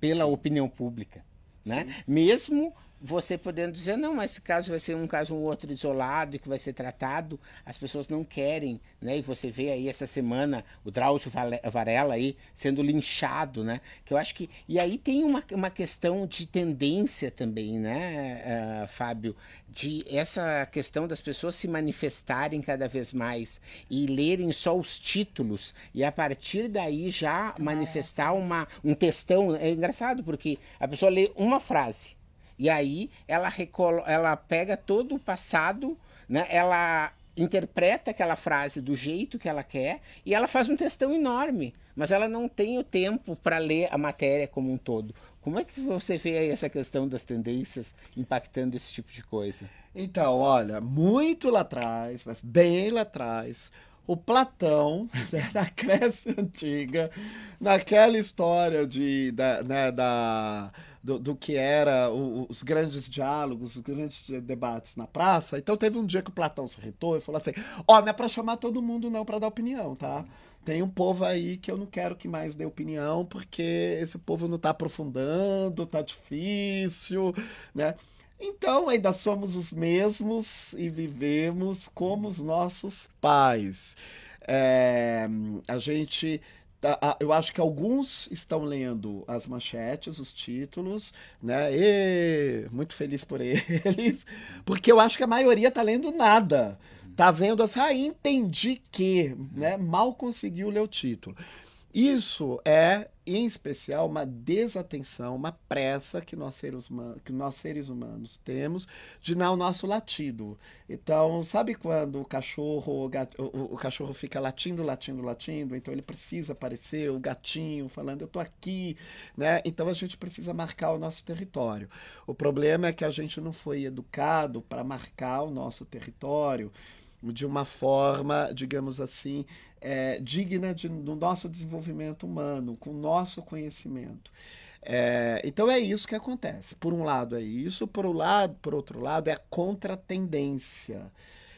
pela 0.00 0.24
Sim. 0.24 0.32
opinião 0.32 0.68
pública. 0.68 1.24
Né? 1.64 1.86
Mesmo 2.06 2.74
você 3.00 3.36
podendo 3.36 3.72
dizer, 3.72 3.96
não, 3.96 4.14
mas 4.14 4.32
esse 4.32 4.40
caso 4.40 4.70
vai 4.70 4.80
ser 4.80 4.96
um 4.96 5.06
caso 5.06 5.34
um 5.34 5.42
outro 5.42 5.70
isolado 5.70 6.36
e 6.36 6.38
que 6.38 6.48
vai 6.48 6.58
ser 6.58 6.72
tratado, 6.72 7.38
as 7.64 7.76
pessoas 7.76 8.08
não 8.08 8.24
querem, 8.24 8.80
né? 9.00 9.18
E 9.18 9.22
você 9.22 9.50
vê 9.50 9.70
aí 9.70 9.88
essa 9.88 10.06
semana 10.06 10.64
o 10.84 10.90
Drauzio 10.90 11.30
Varela 11.70 12.14
aí 12.14 12.36
sendo 12.54 12.82
linchado, 12.82 13.62
né? 13.62 13.80
Que 14.04 14.14
eu 14.14 14.18
acho 14.18 14.34
que... 14.34 14.48
E 14.68 14.78
aí 14.78 14.96
tem 14.96 15.24
uma, 15.24 15.44
uma 15.52 15.70
questão 15.70 16.26
de 16.26 16.46
tendência 16.46 17.30
também, 17.30 17.78
né, 17.78 18.84
uh, 18.84 18.88
Fábio? 18.88 19.36
De 19.68 20.02
essa 20.08 20.64
questão 20.66 21.06
das 21.06 21.20
pessoas 21.20 21.54
se 21.54 21.68
manifestarem 21.68 22.62
cada 22.62 22.88
vez 22.88 23.12
mais 23.12 23.60
e 23.90 24.06
lerem 24.06 24.50
só 24.52 24.76
os 24.76 24.98
títulos 24.98 25.74
e 25.94 26.02
a 26.02 26.10
partir 26.10 26.68
daí 26.68 27.10
já 27.10 27.54
manifestar 27.58 28.32
uma, 28.32 28.66
um 28.82 28.94
textão. 28.94 29.54
É 29.54 29.70
engraçado 29.70 30.24
porque 30.24 30.58
a 30.80 30.88
pessoa 30.88 31.10
lê 31.10 31.30
uma 31.36 31.60
frase 31.60 32.16
e 32.58 32.70
aí 32.70 33.10
ela, 33.26 33.48
recolo, 33.48 34.02
ela 34.06 34.36
pega 34.36 34.76
todo 34.76 35.14
o 35.14 35.18
passado, 35.18 35.96
né? 36.28 36.46
ela 36.48 37.12
interpreta 37.36 38.10
aquela 38.10 38.34
frase 38.34 38.80
do 38.80 38.94
jeito 38.94 39.38
que 39.38 39.48
ela 39.48 39.62
quer 39.62 40.00
e 40.24 40.34
ela 40.34 40.48
faz 40.48 40.68
um 40.68 40.76
textão 40.76 41.12
enorme, 41.12 41.74
mas 41.94 42.10
ela 42.10 42.28
não 42.28 42.48
tem 42.48 42.78
o 42.78 42.84
tempo 42.84 43.36
para 43.36 43.58
ler 43.58 43.88
a 43.90 43.98
matéria 43.98 44.48
como 44.48 44.72
um 44.72 44.78
todo. 44.78 45.14
Como 45.42 45.60
é 45.60 45.64
que 45.64 45.80
você 45.80 46.16
vê 46.16 46.38
aí 46.38 46.50
essa 46.50 46.68
questão 46.68 47.06
das 47.06 47.22
tendências 47.22 47.94
impactando 48.16 48.76
esse 48.76 48.90
tipo 48.90 49.12
de 49.12 49.22
coisa? 49.22 49.68
Então, 49.94 50.38
olha, 50.40 50.80
muito 50.80 51.50
lá 51.50 51.60
atrás, 51.60 52.22
mas 52.26 52.40
bem 52.42 52.90
lá 52.90 53.02
atrás, 53.02 53.70
o 54.06 54.16
Platão, 54.16 55.08
né, 55.32 55.50
da 55.52 55.64
Grécia 55.64 56.34
Antiga, 56.38 57.10
naquela 57.60 58.18
história 58.18 58.86
de, 58.86 59.32
da, 59.32 59.62
né, 59.62 59.90
da, 59.90 60.70
do, 61.02 61.18
do, 61.18 61.36
que 61.36 61.56
era 61.56 62.10
o, 62.10 62.46
os 62.48 62.62
grandes 62.62 63.08
diálogos, 63.08 63.76
os 63.76 63.82
grandes 63.82 64.22
debates 64.42 64.96
na 64.96 65.06
praça. 65.06 65.58
Então 65.58 65.76
teve 65.76 65.98
um 65.98 66.06
dia 66.06 66.22
que 66.22 66.30
o 66.30 66.34
Platão 66.34 66.66
se 66.68 66.78
irritou 66.80 67.16
e 67.16 67.20
falou 67.20 67.40
assim: 67.40 67.52
Ó, 67.86 68.00
não 68.00 68.08
é 68.08 68.12
para 68.12 68.28
chamar 68.28 68.56
todo 68.56 68.82
mundo 68.82 69.10
não 69.10 69.24
para 69.24 69.38
dar 69.38 69.48
opinião, 69.48 69.94
tá? 69.94 70.24
Tem 70.64 70.82
um 70.82 70.88
povo 70.88 71.24
aí 71.24 71.56
que 71.56 71.70
eu 71.70 71.78
não 71.78 71.86
quero 71.86 72.16
que 72.16 72.26
mais 72.26 72.56
dê 72.56 72.66
opinião, 72.66 73.24
porque 73.24 73.62
esse 74.02 74.18
povo 74.18 74.48
não 74.48 74.56
está 74.56 74.70
aprofundando, 74.70 75.86
tá 75.86 76.02
difícil, 76.02 77.32
né? 77.72 77.94
Então, 78.38 78.88
ainda 78.88 79.12
somos 79.12 79.56
os 79.56 79.72
mesmos 79.72 80.72
e 80.74 80.88
vivemos 80.90 81.88
como 81.94 82.28
os 82.28 82.38
nossos 82.38 83.08
pais. 83.20 83.96
É, 84.46 85.28
a 85.66 85.78
gente. 85.78 86.40
Tá, 86.78 87.16
eu 87.18 87.32
acho 87.32 87.54
que 87.54 87.60
alguns 87.60 88.28
estão 88.30 88.62
lendo 88.62 89.24
as 89.26 89.46
manchetes, 89.46 90.18
os 90.18 90.30
títulos, 90.32 91.12
né? 91.42 91.70
E 91.74 92.68
muito 92.70 92.94
feliz 92.94 93.24
por 93.24 93.40
eles, 93.40 94.26
porque 94.64 94.92
eu 94.92 95.00
acho 95.00 95.16
que 95.16 95.24
a 95.24 95.26
maioria 95.26 95.68
está 95.68 95.82
lendo 95.82 96.12
nada. 96.12 96.78
Tá 97.16 97.30
vendo 97.30 97.62
assim, 97.62 97.80
ah, 97.80 97.94
entendi 97.94 98.82
que, 98.92 99.34
né? 99.54 99.78
Mal 99.78 100.14
conseguiu 100.14 100.68
ler 100.68 100.80
o 100.80 100.86
título. 100.86 101.34
Isso 101.96 102.60
é, 102.62 103.08
em 103.26 103.46
especial, 103.46 104.06
uma 104.06 104.26
desatenção, 104.26 105.34
uma 105.34 105.52
pressa 105.66 106.20
que 106.20 106.36
nós 106.36 106.54
seres 106.54 106.90
humanos, 106.90 107.22
que 107.24 107.32
nós 107.32 107.54
seres 107.54 107.88
humanos 107.88 108.38
temos 108.44 108.86
de 109.18 109.34
dar 109.34 109.50
o 109.50 109.56
nosso 109.56 109.86
latido. 109.86 110.58
Então, 110.90 111.42
sabe 111.42 111.74
quando 111.74 112.20
o 112.20 112.24
cachorro, 112.26 113.06
o, 113.06 113.08
gato, 113.08 113.42
o, 113.42 113.78
cachorro 113.78 114.12
fica 114.12 114.38
latindo, 114.38 114.82
latindo, 114.82 115.22
latindo, 115.22 115.74
então 115.74 115.90
ele 115.90 116.02
precisa 116.02 116.52
aparecer, 116.52 117.10
o 117.10 117.18
gatinho 117.18 117.88
falando, 117.88 118.20
eu 118.20 118.28
tô 118.28 118.40
aqui, 118.40 118.94
né? 119.34 119.62
Então 119.64 119.88
a 119.88 119.94
gente 119.94 120.18
precisa 120.18 120.52
marcar 120.52 120.90
o 120.92 120.98
nosso 120.98 121.24
território. 121.24 121.88
O 122.26 122.34
problema 122.34 122.88
é 122.88 122.92
que 122.92 123.06
a 123.06 123.10
gente 123.10 123.40
não 123.40 123.54
foi 123.54 123.84
educado 123.84 124.60
para 124.60 124.84
marcar 124.84 125.44
o 125.44 125.50
nosso 125.50 125.86
território 125.86 126.70
de 127.22 127.46
uma 127.46 127.64
forma, 127.64 128.50
digamos 128.54 129.00
assim, 129.00 129.46
é, 129.86 130.18
digna 130.20 130.74
de, 130.74 130.88
do 130.88 131.14
nosso 131.14 131.48
desenvolvimento 131.48 132.26
humano, 132.26 132.76
com 132.80 132.90
o 132.90 132.98
nosso 132.98 133.40
conhecimento. 133.40 134.32
É, 134.82 135.40
então 135.44 135.70
é 135.70 135.78
isso 135.78 136.08
que 136.08 136.14
acontece. 136.16 136.74
Por 136.74 136.92
um 136.92 137.04
lado 137.04 137.36
é 137.36 137.40
isso, 137.40 137.86
por, 137.86 138.04
um 138.04 138.12
lado, 138.12 138.56
por 138.60 138.74
outro 138.74 139.00
lado 139.00 139.28
é 139.28 139.34
a 139.34 139.40
contratendência. 139.48 141.00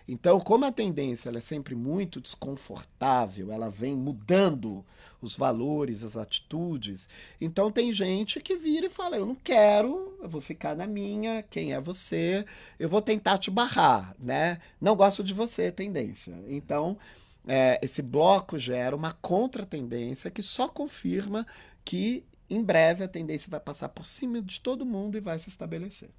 Então, 0.07 0.39
como 0.41 0.67
a 0.67 0.73
tendência 0.73 1.31
é 1.31 1.41
sempre 1.41 1.75
muito 1.75 2.21
desconfortável, 2.21 3.51
ela 3.51 3.71
vem 3.71 3.97
mudando 3.97 4.85
os 5.23 5.35
valores, 5.35 6.05
as 6.05 6.17
atitudes. 6.17 7.09
Então 7.41 7.73
tem 7.73 7.91
gente 7.93 8.41
que 8.41 8.57
vira 8.57 8.87
e 8.87 8.91
fala: 8.91 9.17
Eu 9.17 9.25
não 9.25 9.35
quero, 9.35 10.19
eu 10.23 10.29
vou 10.29 10.41
ficar 10.41 10.77
na 10.77 10.87
minha, 10.87 11.43
quem 11.43 11.73
é 11.73 11.81
você? 11.81 12.45
Eu 12.79 12.91
vou 12.91 13.01
tentar 13.01 13.39
te 13.39 13.51
barrar, 13.51 14.15
né? 14.19 14.61
Não 14.79 14.95
gosto 14.95 15.25
de 15.25 15.33
você, 15.33 15.73
tendência. 15.73 16.35
Então, 16.47 16.97
é, 17.49 17.81
esse 17.83 18.03
bloco 18.03 18.59
gera 18.59 18.95
uma 18.95 19.15
contratendência 19.15 20.31
que 20.31 20.43
só 20.43 20.69
confirma 20.69 21.47
que 21.83 22.23
em 22.51 22.63
breve 22.63 23.03
a 23.03 23.09
tendência 23.09 23.51
vai 23.51 23.59
passar 23.59 23.89
por 23.89 24.05
cima 24.05 24.43
de 24.43 24.61
todo 24.61 24.85
mundo 24.85 25.17
e 25.17 25.21
vai 25.21 25.39
se 25.39 25.49
estabelecer. 25.49 26.11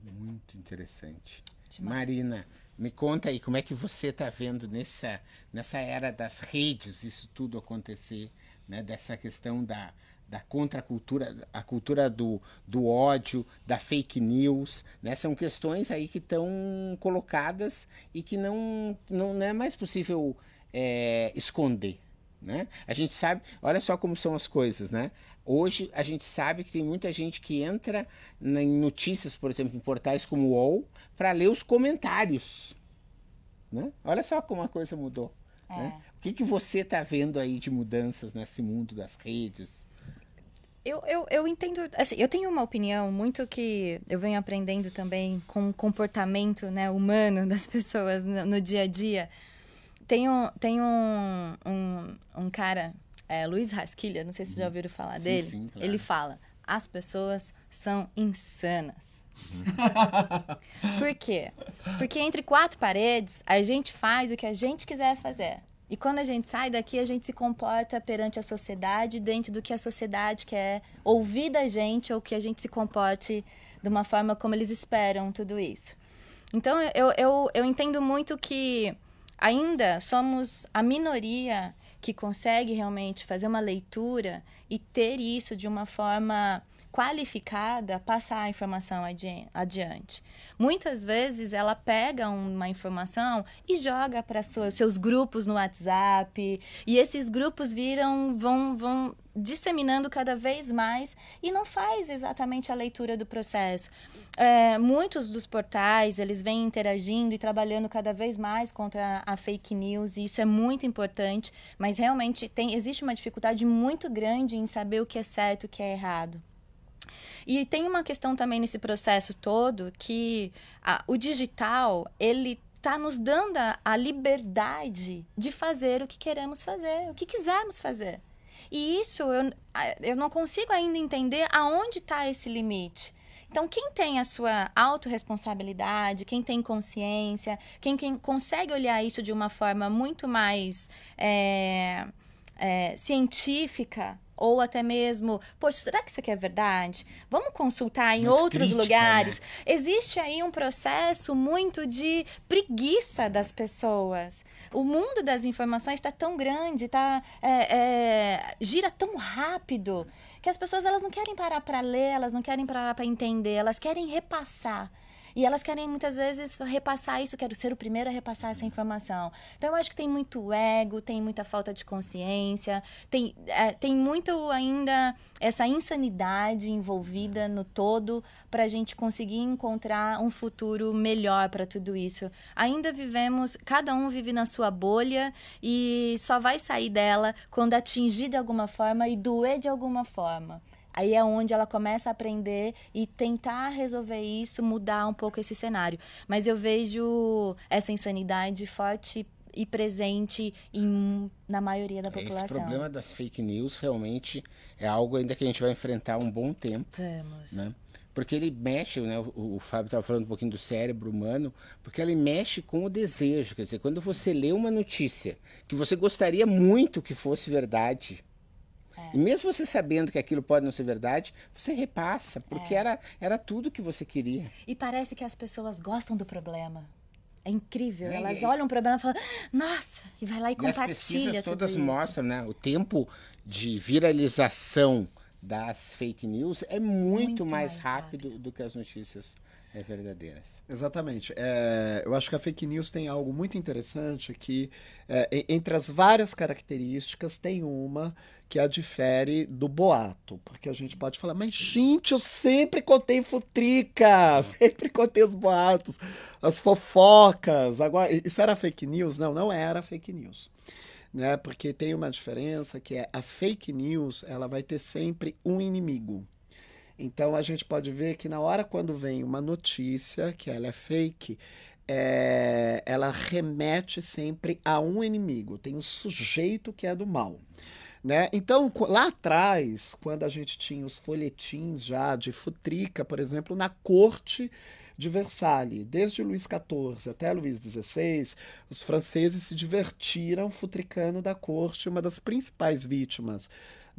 Muito 0.00 0.56
interessante. 0.56 1.42
Demais. 1.68 1.98
Marina, 1.98 2.46
me 2.78 2.90
conta 2.90 3.30
aí 3.30 3.40
como 3.40 3.56
é 3.56 3.62
que 3.62 3.74
você 3.74 4.08
está 4.08 4.30
vendo 4.30 4.68
nessa, 4.68 5.20
nessa 5.52 5.78
era 5.78 6.12
das 6.12 6.38
redes 6.38 7.02
isso 7.02 7.28
tudo 7.34 7.58
acontecer, 7.58 8.30
né? 8.68 8.80
dessa 8.80 9.16
questão 9.16 9.64
da, 9.64 9.92
da 10.32 10.40
contracultura, 10.40 11.46
a 11.52 11.62
cultura 11.62 12.08
do, 12.08 12.40
do 12.66 12.86
ódio, 12.86 13.46
da 13.66 13.78
fake 13.78 14.18
news, 14.18 14.82
né? 15.02 15.14
São 15.14 15.34
questões 15.34 15.90
aí 15.90 16.08
que 16.08 16.16
estão 16.16 16.48
colocadas 16.98 17.86
e 18.14 18.22
que 18.22 18.38
não, 18.38 18.96
não, 19.10 19.34
não 19.34 19.44
é 19.44 19.52
mais 19.52 19.76
possível 19.76 20.34
é, 20.72 21.30
esconder, 21.34 22.00
né? 22.40 22.66
A 22.86 22.94
gente 22.94 23.12
sabe, 23.12 23.42
olha 23.60 23.78
só 23.78 23.94
como 23.98 24.16
são 24.16 24.34
as 24.34 24.46
coisas, 24.46 24.90
né? 24.90 25.10
Hoje 25.44 25.90
a 25.92 26.02
gente 26.02 26.24
sabe 26.24 26.64
que 26.64 26.72
tem 26.72 26.82
muita 26.82 27.12
gente 27.12 27.38
que 27.38 27.60
entra 27.60 28.08
em 28.40 28.78
notícias, 28.78 29.36
por 29.36 29.50
exemplo, 29.50 29.76
em 29.76 29.80
portais 29.80 30.24
como 30.24 30.48
o 30.48 30.52
UOL, 30.52 30.88
para 31.14 31.32
ler 31.32 31.50
os 31.50 31.62
comentários. 31.62 32.74
Né? 33.70 33.92
Olha 34.02 34.22
só 34.22 34.40
como 34.40 34.62
a 34.62 34.68
coisa 34.68 34.96
mudou. 34.96 35.30
É. 35.68 35.76
Né? 35.76 36.02
O 36.16 36.20
que, 36.22 36.32
que 36.32 36.44
você 36.44 36.78
está 36.78 37.02
vendo 37.02 37.38
aí 37.38 37.58
de 37.58 37.70
mudanças 37.70 38.32
nesse 38.32 38.62
mundo 38.62 38.94
das 38.94 39.16
redes? 39.16 39.86
Eu, 40.84 41.02
eu, 41.06 41.26
eu 41.30 41.46
entendo, 41.46 41.80
assim, 41.96 42.16
eu 42.18 42.26
tenho 42.26 42.50
uma 42.50 42.62
opinião 42.62 43.12
muito 43.12 43.46
que 43.46 44.00
eu 44.08 44.18
venho 44.18 44.38
aprendendo 44.38 44.90
também 44.90 45.40
com 45.46 45.70
o 45.70 45.72
comportamento 45.72 46.66
né, 46.70 46.90
humano 46.90 47.46
das 47.48 47.66
pessoas 47.66 48.24
no, 48.24 48.44
no 48.44 48.60
dia 48.60 48.82
a 48.82 48.86
dia. 48.86 49.30
Tem 50.08 50.28
um, 50.28 50.48
tem 50.58 50.80
um, 50.80 51.56
um, 51.64 52.16
um 52.36 52.50
cara 52.50 52.92
é, 53.28 53.46
Luiz 53.46 53.70
Rasquilha, 53.70 54.24
não 54.24 54.32
sei 54.32 54.44
se 54.44 54.52
vocês 54.52 54.58
já 54.58 54.66
ouviram 54.66 54.90
falar 54.90 55.18
sim, 55.18 55.24
dele. 55.24 55.42
Sim, 55.42 55.70
claro. 55.72 55.88
Ele 55.88 55.98
fala: 55.98 56.40
as 56.66 56.86
pessoas 56.86 57.54
são 57.70 58.08
insanas. 58.16 59.22
Uhum. 59.54 60.98
Por 60.98 61.14
quê? 61.14 61.52
Porque 61.96 62.18
entre 62.18 62.42
quatro 62.42 62.78
paredes, 62.78 63.42
a 63.46 63.62
gente 63.62 63.92
faz 63.92 64.32
o 64.32 64.36
que 64.36 64.46
a 64.46 64.52
gente 64.52 64.86
quiser 64.86 65.16
fazer. 65.16 65.60
E 65.92 65.96
quando 65.96 66.20
a 66.20 66.24
gente 66.24 66.48
sai 66.48 66.70
daqui, 66.70 66.98
a 66.98 67.04
gente 67.04 67.26
se 67.26 67.34
comporta 67.34 68.00
perante 68.00 68.38
a 68.38 68.42
sociedade 68.42 69.20
dentro 69.20 69.52
do 69.52 69.60
que 69.60 69.74
a 69.74 69.78
sociedade 69.78 70.46
quer 70.46 70.80
ouvir 71.04 71.50
da 71.50 71.68
gente 71.68 72.14
ou 72.14 72.18
que 72.18 72.34
a 72.34 72.40
gente 72.40 72.62
se 72.62 72.68
comporte 72.68 73.44
de 73.82 73.88
uma 73.90 74.02
forma 74.02 74.34
como 74.34 74.54
eles 74.54 74.70
esperam 74.70 75.30
tudo 75.30 75.60
isso. 75.60 75.94
Então, 76.50 76.80
eu, 76.94 77.12
eu, 77.18 77.50
eu 77.52 77.62
entendo 77.62 78.00
muito 78.00 78.38
que 78.38 78.96
ainda 79.36 80.00
somos 80.00 80.66
a 80.72 80.82
minoria 80.82 81.74
que 82.00 82.14
consegue 82.14 82.72
realmente 82.72 83.26
fazer 83.26 83.46
uma 83.46 83.60
leitura 83.60 84.42
e 84.70 84.78
ter 84.78 85.20
isso 85.20 85.54
de 85.54 85.68
uma 85.68 85.84
forma 85.84 86.62
qualificada 86.92 87.98
passar 87.98 88.40
a 88.40 88.48
informação 88.50 89.02
adiante. 89.54 90.22
Muitas 90.58 91.02
vezes 91.02 91.54
ela 91.54 91.74
pega 91.74 92.28
uma 92.28 92.68
informação 92.68 93.44
e 93.66 93.76
joga 93.76 94.22
para 94.22 94.42
seus 94.42 94.98
grupos 94.98 95.46
no 95.46 95.54
WhatsApp 95.54 96.60
e 96.86 96.98
esses 96.98 97.30
grupos 97.30 97.72
viram 97.72 98.36
vão 98.36 98.76
vão 98.76 99.16
disseminando 99.34 100.10
cada 100.10 100.36
vez 100.36 100.70
mais 100.70 101.16
e 101.42 101.50
não 101.50 101.64
faz 101.64 102.10
exatamente 102.10 102.70
a 102.70 102.74
leitura 102.74 103.16
do 103.16 103.24
processo. 103.24 103.90
É, 104.36 104.76
muitos 104.76 105.30
dos 105.30 105.46
portais 105.46 106.18
eles 106.18 106.42
vêm 106.42 106.62
interagindo 106.64 107.34
e 107.34 107.38
trabalhando 107.38 107.88
cada 107.88 108.12
vez 108.12 108.36
mais 108.36 108.70
contra 108.70 109.22
a, 109.24 109.32
a 109.32 109.36
fake 109.38 109.74
news 109.74 110.18
e 110.18 110.24
isso 110.24 110.42
é 110.42 110.44
muito 110.44 110.84
importante, 110.84 111.50
mas 111.78 111.96
realmente 111.98 112.46
tem 112.48 112.74
existe 112.74 113.02
uma 113.02 113.14
dificuldade 113.14 113.64
muito 113.64 114.10
grande 114.10 114.56
em 114.56 114.66
saber 114.66 115.00
o 115.00 115.06
que 115.06 115.18
é 115.18 115.22
certo 115.22 115.64
e 115.64 115.66
o 115.66 115.68
que 115.70 115.82
é 115.82 115.92
errado. 115.92 116.42
E 117.46 117.64
tem 117.66 117.86
uma 117.86 118.02
questão 118.02 118.36
também 118.36 118.60
nesse 118.60 118.78
processo 118.78 119.34
todo 119.34 119.92
que 119.98 120.52
a, 120.82 121.02
o 121.06 121.16
digital, 121.16 122.10
ele 122.18 122.60
está 122.76 122.98
nos 122.98 123.18
dando 123.18 123.56
a, 123.56 123.78
a 123.84 123.96
liberdade 123.96 125.24
de 125.36 125.52
fazer 125.52 126.02
o 126.02 126.06
que 126.06 126.18
queremos 126.18 126.62
fazer, 126.62 127.10
o 127.10 127.14
que 127.14 127.24
quisermos 127.24 127.80
fazer. 127.80 128.20
E 128.70 129.00
isso 129.00 129.22
eu, 129.22 129.52
eu 130.00 130.16
não 130.16 130.28
consigo 130.28 130.72
ainda 130.72 130.98
entender 130.98 131.46
aonde 131.52 131.98
está 131.98 132.28
esse 132.28 132.48
limite. 132.48 133.14
Então, 133.52 133.68
quem 133.68 133.90
tem 133.90 134.18
a 134.18 134.24
sua 134.24 134.70
autorresponsabilidade, 134.74 136.24
quem 136.24 136.42
tem 136.42 136.62
consciência, 136.62 137.58
quem, 137.82 137.98
quem 137.98 138.16
consegue 138.16 138.72
olhar 138.72 139.04
isso 139.04 139.22
de 139.22 139.30
uma 139.30 139.50
forma 139.50 139.90
muito 139.90 140.26
mais 140.26 140.88
é, 141.18 142.06
é, 142.56 142.96
científica, 142.96 144.18
ou 144.36 144.60
até 144.60 144.82
mesmo, 144.82 145.40
poxa, 145.58 145.78
será 145.78 146.02
que 146.02 146.10
isso 146.10 146.20
aqui 146.20 146.30
é 146.30 146.36
verdade? 146.36 147.06
Vamos 147.30 147.50
consultar 147.52 148.16
em 148.16 148.26
outros 148.26 148.70
crítica, 148.70 148.82
lugares. 148.82 149.40
Né? 149.40 149.46
Existe 149.66 150.18
aí 150.18 150.42
um 150.42 150.50
processo 150.50 151.34
muito 151.34 151.86
de 151.86 152.26
preguiça 152.48 153.28
das 153.28 153.52
pessoas. 153.52 154.44
O 154.72 154.82
mundo 154.82 155.22
das 155.22 155.44
informações 155.44 155.94
está 155.94 156.10
tão 156.10 156.36
grande, 156.36 156.88
tá, 156.88 157.22
é, 157.40 157.76
é, 157.76 158.56
gira 158.60 158.90
tão 158.90 159.16
rápido 159.16 160.06
que 160.40 160.48
as 160.48 160.56
pessoas 160.56 160.84
elas 160.84 161.02
não 161.02 161.10
querem 161.10 161.36
parar 161.36 161.60
para 161.60 161.80
ler, 161.80 162.10
elas 162.10 162.32
não 162.32 162.42
querem 162.42 162.66
parar 162.66 162.94
para 162.94 163.04
entender, 163.04 163.52
elas 163.52 163.78
querem 163.78 164.08
repassar. 164.08 164.90
E 165.34 165.44
elas 165.44 165.62
querem 165.62 165.88
muitas 165.88 166.16
vezes 166.16 166.56
repassar 166.56 167.22
isso, 167.22 167.36
quero 167.36 167.54
ser 167.54 167.72
o 167.72 167.76
primeiro 167.76 168.08
a 168.10 168.12
repassar 168.12 168.50
essa 168.50 168.64
informação. 168.64 169.32
Então 169.56 169.70
eu 169.70 169.76
acho 169.76 169.90
que 169.90 169.96
tem 169.96 170.08
muito 170.08 170.52
ego, 170.52 171.00
tem 171.00 171.20
muita 171.22 171.44
falta 171.44 171.72
de 171.72 171.84
consciência, 171.84 172.82
tem, 173.10 173.34
é, 173.46 173.72
tem 173.72 173.94
muito 173.94 174.50
ainda 174.50 175.14
essa 175.40 175.66
insanidade 175.66 176.70
envolvida 176.70 177.48
no 177.48 177.64
todo 177.64 178.22
para 178.50 178.64
a 178.64 178.68
gente 178.68 178.94
conseguir 178.94 179.38
encontrar 179.38 180.20
um 180.20 180.30
futuro 180.30 180.92
melhor 180.92 181.48
para 181.48 181.66
tudo 181.66 181.96
isso. 181.96 182.30
Ainda 182.54 182.92
vivemos, 182.92 183.56
cada 183.64 183.94
um 183.94 184.08
vive 184.08 184.32
na 184.32 184.46
sua 184.46 184.70
bolha 184.70 185.32
e 185.62 186.14
só 186.18 186.38
vai 186.38 186.58
sair 186.58 186.90
dela 186.90 187.34
quando 187.50 187.74
atingir 187.74 188.28
de 188.28 188.36
alguma 188.36 188.66
forma 188.66 189.08
e 189.08 189.16
doer 189.16 189.58
de 189.58 189.68
alguma 189.68 190.04
forma. 190.04 190.62
Aí 190.92 191.14
é 191.14 191.24
onde 191.24 191.54
ela 191.54 191.66
começa 191.66 192.10
a 192.10 192.12
aprender 192.12 192.74
e 192.94 193.06
tentar 193.06 193.68
resolver 193.68 194.20
isso, 194.20 194.62
mudar 194.62 195.06
um 195.06 195.14
pouco 195.14 195.40
esse 195.40 195.54
cenário. 195.54 195.98
Mas 196.28 196.46
eu 196.46 196.56
vejo 196.56 197.56
essa 197.70 197.92
insanidade 197.92 198.66
forte 198.66 199.26
e 199.54 199.66
presente 199.66 200.52
em, 200.72 201.30
na 201.46 201.60
maioria 201.60 202.02
da 202.02 202.10
população. 202.10 202.44
Esse 202.44 202.54
problema 202.54 202.88
das 202.88 203.12
fake 203.12 203.42
news 203.42 203.76
realmente 203.76 204.42
é 204.78 204.86
algo 204.86 205.16
ainda 205.16 205.34
que 205.34 205.44
a 205.44 205.46
gente 205.46 205.60
vai 205.60 205.70
enfrentar 205.70 206.18
um 206.18 206.30
bom 206.30 206.52
tempo. 206.52 206.88
Vamos. 206.96 207.52
Né? 207.52 207.74
Porque 208.14 208.34
ele 208.34 208.50
mexe, 208.50 209.00
né? 209.00 209.18
o, 209.18 209.56
o 209.56 209.58
Fábio 209.60 209.86
estava 209.86 210.02
falando 210.02 210.24
um 210.24 210.28
pouquinho 210.28 210.50
do 210.50 210.58
cérebro 210.58 211.10
humano, 211.10 211.52
porque 211.82 212.00
ele 212.00 212.14
mexe 212.14 212.60
com 212.60 212.84
o 212.84 212.90
desejo. 212.90 213.54
Quer 213.54 213.62
dizer, 213.62 213.78
quando 213.78 214.00
você 214.00 214.32
lê 214.32 214.52
uma 214.52 214.70
notícia 214.70 215.38
que 215.66 215.74
você 215.74 215.96
gostaria 215.96 216.46
muito 216.46 217.00
que 217.00 217.14
fosse 217.14 217.50
verdade, 217.50 218.22
e 219.12 219.18
mesmo 219.18 219.52
você 219.52 219.66
sabendo 219.66 220.12
que 220.12 220.18
aquilo 220.18 220.42
pode 220.42 220.64
não 220.64 220.72
ser 220.72 220.84
verdade, 220.84 221.34
você 221.54 221.72
repassa, 221.72 222.40
porque 222.40 222.74
é. 222.74 222.78
era, 222.78 222.98
era 223.20 223.38
tudo 223.38 223.70
que 223.70 223.82
você 223.82 224.04
queria. 224.04 224.50
E 224.66 224.74
parece 224.74 225.14
que 225.14 225.24
as 225.24 225.34
pessoas 225.34 225.80
gostam 225.80 226.16
do 226.16 226.24
problema. 226.24 226.88
É 227.44 227.50
incrível. 227.50 228.08
É, 228.08 228.16
Elas 228.16 228.42
olham 228.42 228.66
o 228.66 228.68
problema 228.68 228.96
e 228.96 229.00
falam, 229.00 229.16
nossa, 229.52 230.02
e 230.20 230.26
vai 230.26 230.40
lá 230.40 230.50
e, 230.50 230.52
e 230.52 230.56
compartilha. 230.56 230.84
As 230.84 230.98
pesquisas 230.98 231.42
todas 231.42 231.76
mostram, 231.76 232.22
né? 232.24 232.44
O 232.44 232.54
tempo 232.54 233.08
de 233.44 233.78
viralização 233.78 235.08
das 235.42 235.94
fake 235.94 236.26
news 236.26 236.62
é 236.68 236.78
muito, 236.78 237.44
muito 237.44 237.46
mais, 237.46 237.72
mais 237.72 237.76
rápido, 237.76 238.28
rápido 238.28 238.38
do 238.38 238.52
que 238.52 238.62
as 238.62 238.76
notícias 238.76 239.34
é 239.74 239.82
verdadeiras. 239.82 240.62
Exatamente. 240.68 241.32
É, 241.34 242.02
eu 242.04 242.14
acho 242.14 242.28
que 242.28 242.36
a 242.36 242.38
fake 242.38 242.66
news 242.66 242.90
tem 242.90 243.08
algo 243.08 243.32
muito 243.32 243.56
interessante 243.56 244.34
que, 244.34 244.70
é, 245.08 245.44
entre 245.48 245.74
as 245.74 245.88
várias 245.88 246.34
características, 246.34 247.38
tem 247.38 247.64
uma 247.64 248.14
que 248.52 248.58
a 248.58 248.66
difere 248.66 249.46
do 249.46 249.66
boato. 249.66 250.38
Porque 250.44 250.68
a 250.68 250.74
gente 250.74 250.94
pode 250.94 251.18
falar, 251.18 251.32
mas 251.32 251.54
gente, 251.54 252.12
eu 252.12 252.18
sempre 252.18 252.82
contei 252.82 253.22
futrica, 253.22 254.44
sempre 254.58 254.90
contei 254.90 255.24
os 255.24 255.32
boatos, 255.32 255.98
as 256.42 256.58
fofocas. 256.58 257.80
Agora, 257.80 258.12
isso 258.12 258.42
era 258.42 258.54
fake 258.54 258.86
news? 258.86 259.18
Não, 259.18 259.32
não 259.32 259.50
era 259.50 259.80
fake 259.80 260.12
news. 260.12 260.50
Né? 261.14 261.38
Porque 261.38 261.72
tem 261.72 261.94
uma 261.94 262.10
diferença 262.10 262.78
que 262.78 262.96
é 262.96 263.08
a 263.10 263.22
fake 263.22 263.72
news, 263.72 264.22
ela 264.28 264.46
vai 264.46 264.62
ter 264.62 264.78
sempre 264.78 265.34
um 265.42 265.58
inimigo. 265.58 266.22
Então 266.98 267.34
a 267.34 267.40
gente 267.40 267.64
pode 267.64 267.90
ver 267.90 268.16
que 268.16 268.28
na 268.28 268.38
hora 268.38 268.64
quando 268.64 268.94
vem 268.94 269.24
uma 269.24 269.40
notícia, 269.40 270.30
que 270.30 270.50
ela 270.50 270.66
é 270.66 270.72
fake, 270.72 271.38
é, 271.88 272.82
ela 272.84 273.10
remete 273.10 274.02
sempre 274.02 274.60
a 274.62 274.78
um 274.78 275.02
inimigo, 275.02 275.56
tem 275.56 275.74
um 275.74 275.80
sujeito 275.80 276.70
que 276.70 276.86
é 276.86 276.94
do 276.94 277.06
mal. 277.06 277.40
Né? 278.02 278.28
Então, 278.32 278.72
lá 278.88 279.08
atrás, 279.08 279.94
quando 280.02 280.24
a 280.24 280.28
gente 280.28 280.58
tinha 280.58 280.84
os 280.84 280.98
folhetins 280.98 281.84
já 281.84 282.16
de 282.16 282.32
Futrica, 282.32 283.04
por 283.04 283.20
exemplo, 283.20 283.54
na 283.54 283.68
corte 283.68 284.50
de 284.98 285.08
Versalhes, 285.08 285.86
desde 285.86 286.22
Luís 286.22 286.42
XIV 286.42 287.10
até 287.10 287.32
Luís 287.32 287.58
XVI, 287.58 288.34
os 288.68 288.82
franceses 288.82 289.44
se 289.44 289.54
divertiram 289.54 290.50
futricando 290.50 291.22
da 291.22 291.34
corte, 291.34 291.88
uma 291.88 292.02
das 292.02 292.18
principais 292.18 292.84
vítimas 292.84 293.48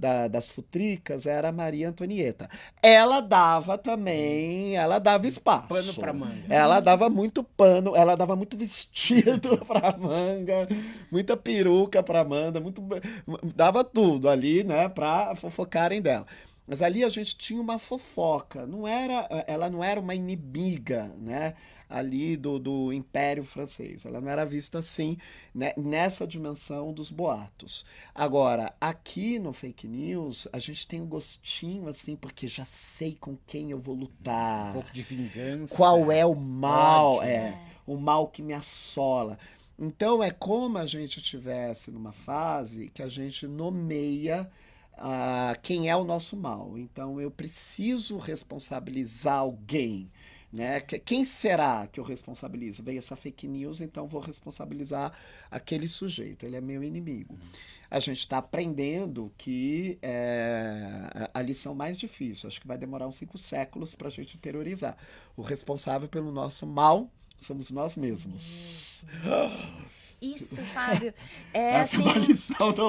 da, 0.04 0.28
das 0.28 0.50
futricas 0.50 1.26
era 1.26 1.48
a 1.48 1.52
Maria 1.52 1.88
Antonieta. 1.88 2.50
Ela 2.82 3.22
dava 3.22 3.78
também, 3.78 4.76
ela 4.76 5.00
dava 5.00 5.26
espaço. 5.26 5.70
Pano 5.70 5.94
para 5.94 6.12
manga. 6.12 6.54
Ela 6.54 6.82
dava 6.82 7.10
muito 7.10 7.42
pano, 7.42 7.96
ela 7.96 8.14
dava 8.16 8.36
muito 8.36 8.58
vestido 8.58 9.58
para 9.66 9.98
manga, 9.98 10.68
muita 11.10 11.38
peruca 11.38 12.04
para 12.04 12.22
manga, 12.26 12.60
muito 12.60 12.84
dava 13.56 13.82
tudo 13.82 14.30
ali, 14.30 14.66
né, 14.66 14.90
para 14.90 15.34
fofocarem 15.36 16.02
dela. 16.02 16.26
Mas 16.68 16.82
ali 16.82 17.02
a 17.04 17.10
gente 17.10 17.38
tinha 17.38 17.62
uma 17.62 17.80
fofoca, 17.80 18.66
não 18.66 18.86
era, 18.86 19.28
ela 19.48 19.70
não 19.70 19.82
era 19.82 20.00
uma 20.00 20.16
inimiga, 20.16 21.14
né? 21.18 21.54
Ali 21.94 22.36
do, 22.36 22.58
do 22.58 22.92
Império 22.92 23.44
Francês. 23.44 24.04
Ela 24.04 24.20
não 24.20 24.28
era 24.28 24.44
vista 24.46 24.80
assim, 24.80 25.16
né, 25.54 25.74
nessa 25.78 26.26
dimensão 26.26 26.92
dos 26.92 27.12
boatos. 27.12 27.86
Agora, 28.16 28.74
aqui 28.82 29.38
no 29.38 29.54
fake 29.54 29.88
news, 29.88 30.48
a 30.52 30.58
gente 30.58 30.88
tem 30.88 31.00
um 31.00 31.06
gostinho 31.06 31.88
assim, 31.88 32.16
porque 32.16 32.48
já 32.48 32.66
sei 32.66 33.16
com 33.16 33.38
quem 33.46 33.70
eu 33.70 33.80
vou 33.80 33.94
lutar. 33.94 34.72
Um 34.72 34.74
pouco 34.74 34.92
de 34.92 35.04
vingança. 35.04 35.76
Qual 35.76 36.12
é 36.12 36.26
o 36.26 36.34
mal, 36.34 37.22
é, 37.22 37.52
né? 37.52 37.68
o 37.86 37.96
mal 37.96 38.28
que 38.28 38.42
me 38.42 38.54
assola. 38.54 39.38
Então 39.78 40.24
é 40.24 40.32
como 40.32 40.80
a 40.80 40.88
gente 40.88 41.18
estivesse 41.18 41.92
numa 41.92 42.12
fase 42.12 42.90
que 42.90 43.04
a 43.04 43.08
gente 43.08 43.46
nomeia 43.46 44.50
uh, 44.94 45.60
quem 45.62 45.92
é 45.92 45.96
o 45.96 46.04
nosso 46.04 46.36
mal. 46.36 46.76
Então 46.76 47.22
eu 47.22 47.30
preciso 47.30 48.18
responsabilizar 48.18 49.38
alguém. 49.38 50.10
Né? 50.56 50.80
Quem 50.82 51.26
será 51.26 51.88
que 51.88 52.00
eu 52.00 52.04
responsabilizo? 52.04 52.84
Veio 52.84 53.00
essa 53.00 53.16
fake 53.16 53.48
news, 53.48 53.82
então 53.82 54.08
vou 54.08 54.22
responsabilizar 54.22 55.12
aquele 55.50 55.88
sujeito. 55.88 56.46
Ele 56.46 56.56
é 56.56 56.62
meu 56.62 56.84
inimigo. 56.84 57.36
A 57.90 58.00
gente 58.00 58.20
está 58.20 58.38
aprendendo 58.38 59.34
que 59.36 59.98
é 60.00 61.30
a 61.34 61.42
lição 61.42 61.74
mais 61.74 61.98
difícil. 61.98 62.48
Acho 62.48 62.62
que 62.62 62.68
vai 62.68 62.78
demorar 62.78 63.08
uns 63.08 63.16
cinco 63.16 63.38
séculos 63.38 63.96
para 63.96 64.10
a 64.10 64.12
gente 64.12 64.38
terrorizar. 64.38 64.96
O 65.36 65.42
responsável 65.42 66.08
pelo 66.08 66.32
nosso 66.32 66.68
mal 66.68 67.10
somos 67.40 67.72
nós 67.72 67.98
mesmos. 67.98 68.44
Isso, 68.44 69.08
Fábio, 70.74 71.14
é 71.54 71.82
assim, 71.82 72.04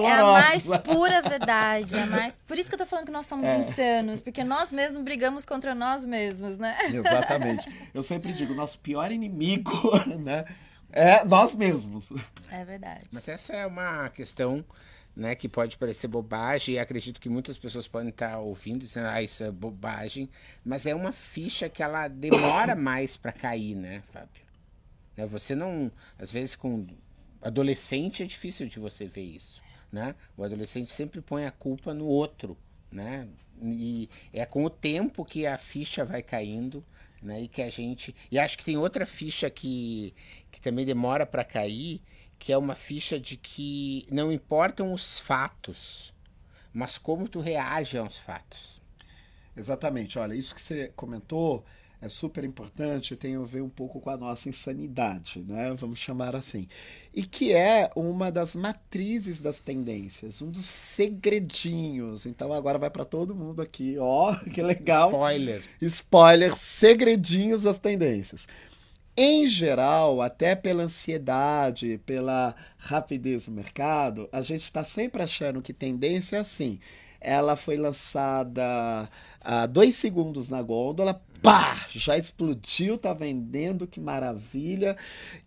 é 0.04 0.12
a 0.12 0.24
mais 0.24 0.64
pura 0.84 1.22
verdade, 1.22 1.96
é 1.96 2.06
mais. 2.06 2.36
Por 2.36 2.58
isso 2.58 2.68
que 2.68 2.74
eu 2.74 2.78
tô 2.78 2.86
falando 2.86 3.06
que 3.06 3.12
nós 3.12 3.26
somos 3.26 3.48
é. 3.48 3.58
insanos, 3.58 4.22
porque 4.22 4.44
nós 4.44 4.70
mesmos 4.70 5.02
brigamos 5.02 5.44
contra 5.44 5.74
nós 5.74 6.06
mesmos, 6.06 6.58
né? 6.58 6.76
Exatamente. 6.92 7.68
Eu 7.92 8.02
sempre 8.02 8.32
digo, 8.32 8.54
nosso 8.54 8.78
pior 8.78 9.10
inimigo, 9.10 9.72
né, 10.20 10.44
é 10.92 11.24
nós 11.24 11.54
mesmos. 11.54 12.12
É 12.50 12.64
verdade. 12.64 13.04
Mas 13.12 13.28
essa 13.28 13.52
é 13.52 13.66
uma 13.66 14.08
questão 14.10 14.64
né, 15.16 15.34
que 15.34 15.48
pode 15.48 15.76
parecer 15.76 16.08
bobagem, 16.08 16.74
e 16.74 16.78
acredito 16.78 17.20
que 17.20 17.28
muitas 17.28 17.56
pessoas 17.56 17.86
podem 17.86 18.08
estar 18.08 18.38
ouvindo 18.38 18.84
dizendo, 18.84 19.08
ah, 19.08 19.22
isso 19.22 19.44
é 19.44 19.50
bobagem, 19.50 20.28
mas 20.64 20.86
é 20.86 20.94
uma 20.94 21.12
ficha 21.12 21.68
que 21.68 21.82
ela 21.82 22.08
demora 22.08 22.74
mais 22.74 23.16
para 23.16 23.32
cair, 23.32 23.74
né, 23.74 24.02
Fábio? 24.12 24.42
Né, 25.16 25.26
você 25.26 25.54
não, 25.54 25.90
às 26.18 26.30
vezes 26.30 26.56
com 26.56 26.86
adolescente 27.44 28.22
é 28.22 28.26
difícil 28.26 28.66
de 28.66 28.78
você 28.78 29.06
ver 29.06 29.22
isso, 29.22 29.62
né? 29.92 30.14
O 30.36 30.42
adolescente 30.42 30.90
sempre 30.90 31.20
põe 31.20 31.44
a 31.44 31.50
culpa 31.50 31.92
no 31.92 32.06
outro, 32.06 32.56
né? 32.90 33.28
E 33.62 34.08
é 34.32 34.44
com 34.46 34.64
o 34.64 34.70
tempo 34.70 35.24
que 35.24 35.46
a 35.46 35.58
ficha 35.58 36.04
vai 36.04 36.22
caindo, 36.22 36.84
né? 37.22 37.42
E 37.42 37.48
que 37.48 37.62
a 37.62 37.70
gente 37.70 38.14
e 38.30 38.38
acho 38.38 38.58
que 38.58 38.64
tem 38.64 38.76
outra 38.76 39.06
ficha 39.06 39.50
que 39.50 40.14
que 40.50 40.60
também 40.60 40.86
demora 40.86 41.26
para 41.26 41.44
cair, 41.44 42.00
que 42.38 42.52
é 42.52 42.58
uma 42.58 42.74
ficha 42.74 43.20
de 43.20 43.36
que 43.36 44.06
não 44.10 44.32
importam 44.32 44.92
os 44.92 45.18
fatos, 45.18 46.12
mas 46.72 46.98
como 46.98 47.28
tu 47.28 47.40
reage 47.40 47.98
aos 47.98 48.16
fatos. 48.16 48.82
Exatamente. 49.56 50.18
Olha, 50.18 50.34
isso 50.34 50.54
que 50.54 50.60
você 50.62 50.92
comentou 50.96 51.64
é 52.04 52.08
super 52.10 52.44
importante, 52.44 53.16
tem 53.16 53.34
a 53.34 53.40
ver 53.40 53.62
um 53.62 53.68
pouco 53.68 53.98
com 53.98 54.10
a 54.10 54.16
nossa 54.16 54.46
insanidade, 54.48 55.40
né? 55.40 55.74
vamos 55.78 55.98
chamar 55.98 56.36
assim. 56.36 56.68
E 57.14 57.22
que 57.22 57.52
é 57.54 57.90
uma 57.96 58.30
das 58.30 58.54
matrizes 58.54 59.40
das 59.40 59.58
tendências, 59.58 60.42
um 60.42 60.50
dos 60.50 60.66
segredinhos. 60.66 62.26
Então 62.26 62.52
agora 62.52 62.78
vai 62.78 62.90
para 62.90 63.06
todo 63.06 63.34
mundo 63.34 63.62
aqui, 63.62 63.96
ó, 63.98 64.34
que 64.52 64.62
legal. 64.62 65.08
Spoiler. 65.10 65.64
Spoiler, 65.80 66.54
segredinhos 66.54 67.62
das 67.62 67.78
tendências. 67.78 68.46
Em 69.16 69.46
geral, 69.46 70.20
até 70.20 70.54
pela 70.54 70.82
ansiedade, 70.82 72.00
pela 72.04 72.54
rapidez 72.76 73.46
do 73.46 73.52
mercado, 73.52 74.28
a 74.30 74.42
gente 74.42 74.64
está 74.64 74.84
sempre 74.84 75.22
achando 75.22 75.62
que 75.62 75.72
tendência 75.72 76.36
é 76.36 76.40
assim. 76.40 76.80
Ela 77.24 77.56
foi 77.56 77.78
lançada 77.78 79.08
há 79.40 79.66
dois 79.66 79.94
segundos 79.94 80.50
na 80.50 80.62
gôndola, 80.62 81.22
pá, 81.42 81.86
já 81.90 82.16
explodiu, 82.18 82.98
tá 82.98 83.12
vendendo, 83.12 83.86
que 83.86 83.98
maravilha. 83.98 84.96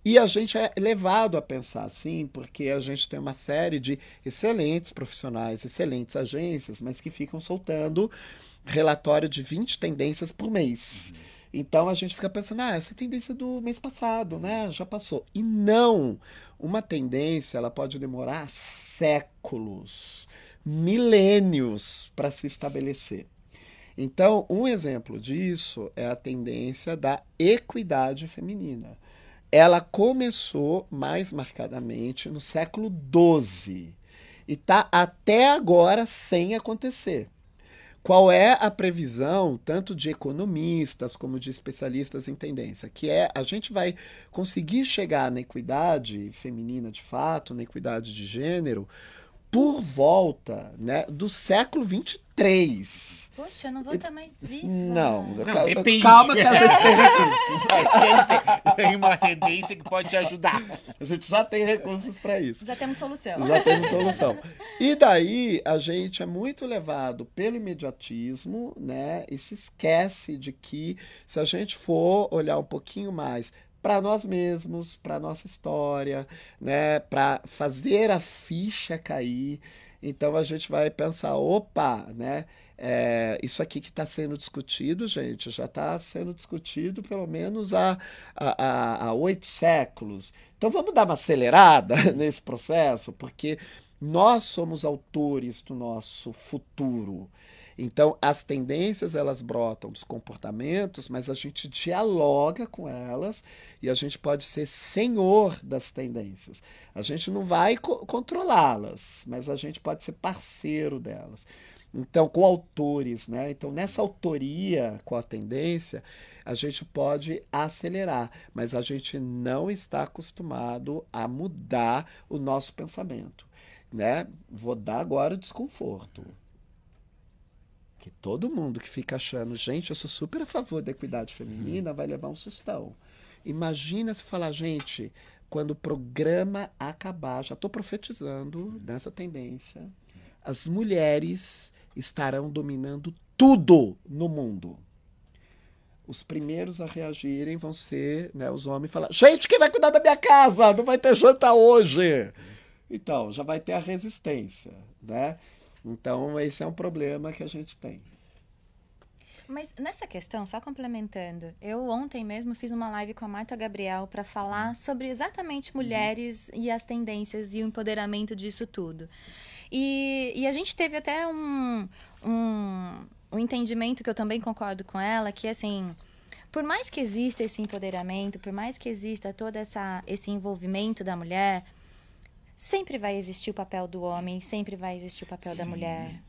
E 0.03 0.17
a 0.17 0.27
gente 0.27 0.57
é 0.57 0.71
levado 0.77 1.37
a 1.37 1.41
pensar 1.41 1.85
assim, 1.85 2.27
porque 2.33 2.69
a 2.69 2.79
gente 2.79 3.07
tem 3.07 3.19
uma 3.19 3.33
série 3.33 3.79
de 3.79 3.99
excelentes 4.25 4.91
profissionais, 4.91 5.63
excelentes 5.63 6.15
agências, 6.15 6.81
mas 6.81 6.99
que 6.99 7.09
ficam 7.09 7.39
soltando 7.39 8.11
relatório 8.65 9.29
de 9.29 9.41
20 9.41 9.79
tendências 9.79 10.31
por 10.31 10.51
mês. 10.51 11.13
Então 11.53 11.89
a 11.89 11.93
gente 11.93 12.15
fica 12.15 12.29
pensando, 12.29 12.61
ah, 12.61 12.75
essa 12.75 12.93
é 12.93 12.95
tendência 12.95 13.33
do 13.33 13.61
mês 13.61 13.79
passado, 13.79 14.37
né? 14.37 14.71
Já 14.71 14.85
passou. 14.85 15.25
E 15.33 15.41
não, 15.41 16.19
uma 16.59 16.81
tendência 16.81 17.57
ela 17.57 17.71
pode 17.71 17.97
demorar 17.97 18.49
séculos, 18.49 20.27
milênios 20.67 22.11
para 22.13 22.29
se 22.29 22.45
estabelecer. 22.45 23.25
Então, 23.97 24.45
um 24.49 24.67
exemplo 24.67 25.17
disso 25.17 25.89
é 25.95 26.07
a 26.07 26.15
tendência 26.15 26.97
da 26.97 27.23
equidade 27.39 28.27
feminina. 28.27 28.97
Ela 29.49 29.79
começou 29.79 30.85
mais 30.91 31.31
marcadamente 31.31 32.29
no 32.29 32.41
século 32.41 32.89
XII 32.89 33.93
e 34.45 34.53
está 34.53 34.89
até 34.91 35.49
agora 35.51 36.05
sem 36.05 36.53
acontecer. 36.53 37.29
Qual 38.03 38.29
é 38.29 38.53
a 38.59 38.69
previsão, 38.69 39.57
tanto 39.63 39.95
de 39.95 40.09
economistas 40.09 41.15
como 41.15 41.39
de 41.39 41.49
especialistas 41.49 42.27
em 42.27 42.35
tendência? 42.35 42.89
Que 42.93 43.09
é 43.09 43.29
a 43.33 43.41
gente 43.41 43.71
vai 43.71 43.95
conseguir 44.31 44.83
chegar 44.85 45.31
na 45.31 45.39
equidade 45.39 46.29
feminina 46.33 46.91
de 46.91 47.01
fato, 47.01 47.53
na 47.53 47.63
equidade 47.63 48.13
de 48.13 48.25
gênero, 48.25 48.87
por 49.57 49.81
volta 49.81 50.71
né, 50.77 51.03
do 51.09 51.27
século 51.27 51.83
23. 51.83 53.17
Poxa, 53.35 53.67
eu 53.69 53.71
não 53.71 53.83
vou 53.83 53.93
estar 53.95 54.11
mais 54.11 54.31
viva. 54.39 54.67
Não, 54.67 55.27
Não, 55.35 55.43
cal- 55.45 55.65
depende. 55.65 56.01
calma 56.03 56.35
que 56.35 56.41
a 56.45 56.53
gente 56.53 56.77
tem 56.77 56.95
recursos. 56.95 58.75
Tem 58.75 58.95
uma 58.95 59.17
tendência 59.17 59.75
que 59.75 59.83
pode 59.83 60.09
te 60.09 60.17
ajudar. 60.17 60.63
A 60.99 61.03
gente 61.05 61.27
já 61.29 61.43
tem 61.43 61.65
recursos 61.65 62.17
para 62.19 62.39
isso. 62.39 62.65
Já 62.65 62.75
temos 62.75 62.97
solução. 62.97 63.41
Já 63.47 63.61
temos 63.63 63.87
solução. 63.89 64.37
E 64.79 64.93
daí 64.95 65.59
a 65.65 65.77
gente 65.79 66.21
é 66.21 66.25
muito 66.27 66.63
levado 66.65 67.25
pelo 67.25 67.55
imediatismo, 67.57 68.73
né? 68.79 69.23
E 69.29 69.37
se 69.39 69.55
esquece 69.55 70.37
de 70.37 70.51
que 70.51 70.97
se 71.25 71.39
a 71.39 71.45
gente 71.45 71.75
for 71.77 72.27
olhar 72.31 72.57
um 72.59 72.63
pouquinho 72.63 73.11
mais 73.11 73.51
para 73.81 74.01
nós 74.01 74.25
mesmos, 74.25 74.95
para 74.95 75.19
nossa 75.19 75.45
história, 75.47 76.27
né? 76.59 76.99
Para 76.99 77.41
fazer 77.45 78.11
a 78.11 78.19
ficha 78.19 78.97
cair, 78.97 79.59
então 80.01 80.35
a 80.35 80.43
gente 80.43 80.69
vai 80.69 80.89
pensar, 80.89 81.35
opa, 81.37 82.05
né? 82.15 82.45
É, 82.77 83.39
isso 83.41 83.63
aqui 83.63 83.81
que 83.81 83.89
está 83.89 84.05
sendo 84.05 84.37
discutido, 84.37 85.07
gente, 85.07 85.49
já 85.49 85.65
está 85.65 85.97
sendo 85.99 86.31
discutido 86.33 87.01
pelo 87.01 87.25
menos 87.25 87.73
há, 87.73 87.97
há, 88.35 89.05
há- 89.07 89.13
oito 89.13 89.47
séculos. 89.47 90.31
Então 90.57 90.69
vamos 90.69 90.93
dar 90.93 91.05
uma 91.05 91.15
acelerada 91.15 91.95
nesse 92.15 92.39
processo, 92.41 93.11
porque 93.11 93.57
nós 93.99 94.43
somos 94.43 94.85
autores 94.85 95.61
do 95.61 95.73
nosso 95.73 96.31
futuro. 96.31 97.27
Então 97.77 98.17
as 98.21 98.43
tendências 98.43 99.13
elas 99.15 99.41
brotam 99.41 99.91
dos 99.91 100.03
comportamentos, 100.03 101.07
mas 101.09 101.29
a 101.29 101.33
gente 101.33 101.67
dialoga 101.67 102.65
com 102.65 102.89
elas 102.89 103.43
e 103.81 103.89
a 103.89 103.93
gente 103.93 104.17
pode 104.17 104.43
ser 104.43 104.65
senhor 104.65 105.59
das 105.63 105.91
tendências. 105.91 106.61
A 106.95 107.01
gente 107.01 107.29
não 107.29 107.43
vai 107.45 107.77
co- 107.77 108.05
controlá-las, 108.05 109.23
mas 109.27 109.47
a 109.47 109.55
gente 109.55 109.79
pode 109.79 110.03
ser 110.03 110.13
parceiro 110.13 110.99
delas. 110.99 111.45
Então, 111.93 112.27
com 112.27 112.43
autores, 112.43 113.27
né? 113.27 113.49
Então, 113.51 113.71
nessa 113.71 114.01
autoria 114.01 114.99
com 115.05 115.15
a 115.15 115.23
tendência, 115.23 116.03
a 116.45 116.53
gente 116.53 116.83
pode 116.85 117.41
acelerar, 117.51 118.29
mas 118.53 118.73
a 118.73 118.81
gente 118.81 119.19
não 119.19 119.69
está 119.69 120.03
acostumado 120.03 121.05
a 121.11 121.27
mudar 121.27 122.05
o 122.29 122.37
nosso 122.37 122.73
pensamento, 122.73 123.47
né? 123.91 124.27
Vou 124.49 124.75
dar 124.75 124.99
agora 124.99 125.33
o 125.33 125.37
desconforto. 125.37 126.23
Que 127.99 128.09
todo 128.09 128.49
mundo 128.49 128.79
que 128.79 128.89
fica 128.89 129.15
achando, 129.15 129.55
gente, 129.55 129.89
eu 129.89 129.95
sou 129.95 130.09
super 130.09 130.41
a 130.41 130.45
favor 130.45 130.81
da 130.81 130.91
equidade 130.91 131.33
feminina, 131.33 131.93
vai 131.93 132.07
levar 132.07 132.29
um 132.29 132.35
sustão. 132.35 132.95
Imagina 133.43 134.13
se 134.13 134.23
falar, 134.23 134.51
gente, 134.51 135.11
quando 135.49 135.71
o 135.71 135.75
programa 135.75 136.69
acabar, 136.79 137.43
já 137.43 137.53
estou 137.53 137.69
profetizando 137.69 138.81
nessa 138.85 139.09
tendência, 139.09 139.89
as 140.43 140.67
mulheres 140.67 141.73
estarão 141.95 142.49
dominando 142.49 143.13
tudo 143.35 143.97
no 144.07 144.27
mundo. 144.29 144.77
Os 146.05 146.23
primeiros 146.23 146.79
a 146.79 146.85
reagirem 146.85 147.57
vão 147.57 147.73
ser 147.73 148.31
né, 148.33 148.49
os 148.49 148.65
homens 148.65 148.91
falar: 148.91 149.09
gente, 149.11 149.47
quem 149.47 149.59
vai 149.59 149.69
cuidar 149.69 149.89
da 149.89 149.99
minha 149.99 150.15
casa? 150.15 150.73
Não 150.73 150.85
vai 150.85 150.97
ter 150.97 151.13
janta 151.15 151.53
hoje. 151.53 152.31
Então, 152.89 153.31
já 153.31 153.43
vai 153.43 153.59
ter 153.59 153.73
a 153.73 153.79
resistência, 153.79 154.73
né? 155.01 155.37
Então, 155.87 156.39
esse 156.39 156.61
é 156.61 156.67
um 156.67 156.73
problema 156.73 157.31
que 157.31 157.43
a 157.43 157.47
gente 157.47 157.77
tem. 157.77 158.01
Mas 159.47 159.73
nessa 159.79 160.05
questão, 160.05 160.45
só 160.45 160.59
complementando, 160.59 161.53
eu 161.61 161.87
ontem 161.87 162.23
mesmo 162.25 162.53
fiz 162.53 162.71
uma 162.71 162.89
live 162.89 163.13
com 163.13 163.23
a 163.23 163.29
Marta 163.29 163.55
Gabriel 163.55 164.05
para 164.05 164.23
falar 164.23 164.75
sobre 164.75 165.07
exatamente 165.07 165.73
mulheres 165.73 166.51
e 166.53 166.69
as 166.69 166.83
tendências 166.83 167.53
e 167.53 167.63
o 167.63 167.67
empoderamento 167.67 168.35
disso 168.35 168.67
tudo. 168.67 169.09
E, 169.71 170.33
e 170.35 170.45
a 170.45 170.51
gente 170.51 170.75
teve 170.75 170.97
até 170.97 171.25
um, 171.25 171.87
um, 172.21 173.05
um 173.31 173.39
entendimento 173.39 174.03
que 174.03 174.09
eu 174.09 174.15
também 174.15 174.41
concordo 174.41 174.83
com 174.83 174.99
ela, 174.99 175.31
que 175.31 175.47
assim, 175.47 175.95
por 176.51 176.61
mais 176.61 176.89
que 176.89 176.99
exista 176.99 177.41
esse 177.41 177.61
empoderamento, 177.61 178.39
por 178.39 178.51
mais 178.51 178.77
que 178.77 178.89
exista 178.89 179.31
todo 179.31 179.55
essa, 179.55 180.03
esse 180.05 180.29
envolvimento 180.29 181.05
da 181.05 181.15
mulher, 181.15 181.63
sempre 182.57 182.97
vai 182.97 183.15
existir 183.15 183.51
o 183.51 183.53
papel 183.53 183.87
do 183.87 184.01
homem, 184.01 184.41
sempre 184.41 184.75
vai 184.75 184.95
existir 184.95 185.23
o 185.23 185.27
papel 185.27 185.55
da 185.55 185.65
mulher. 185.65 186.19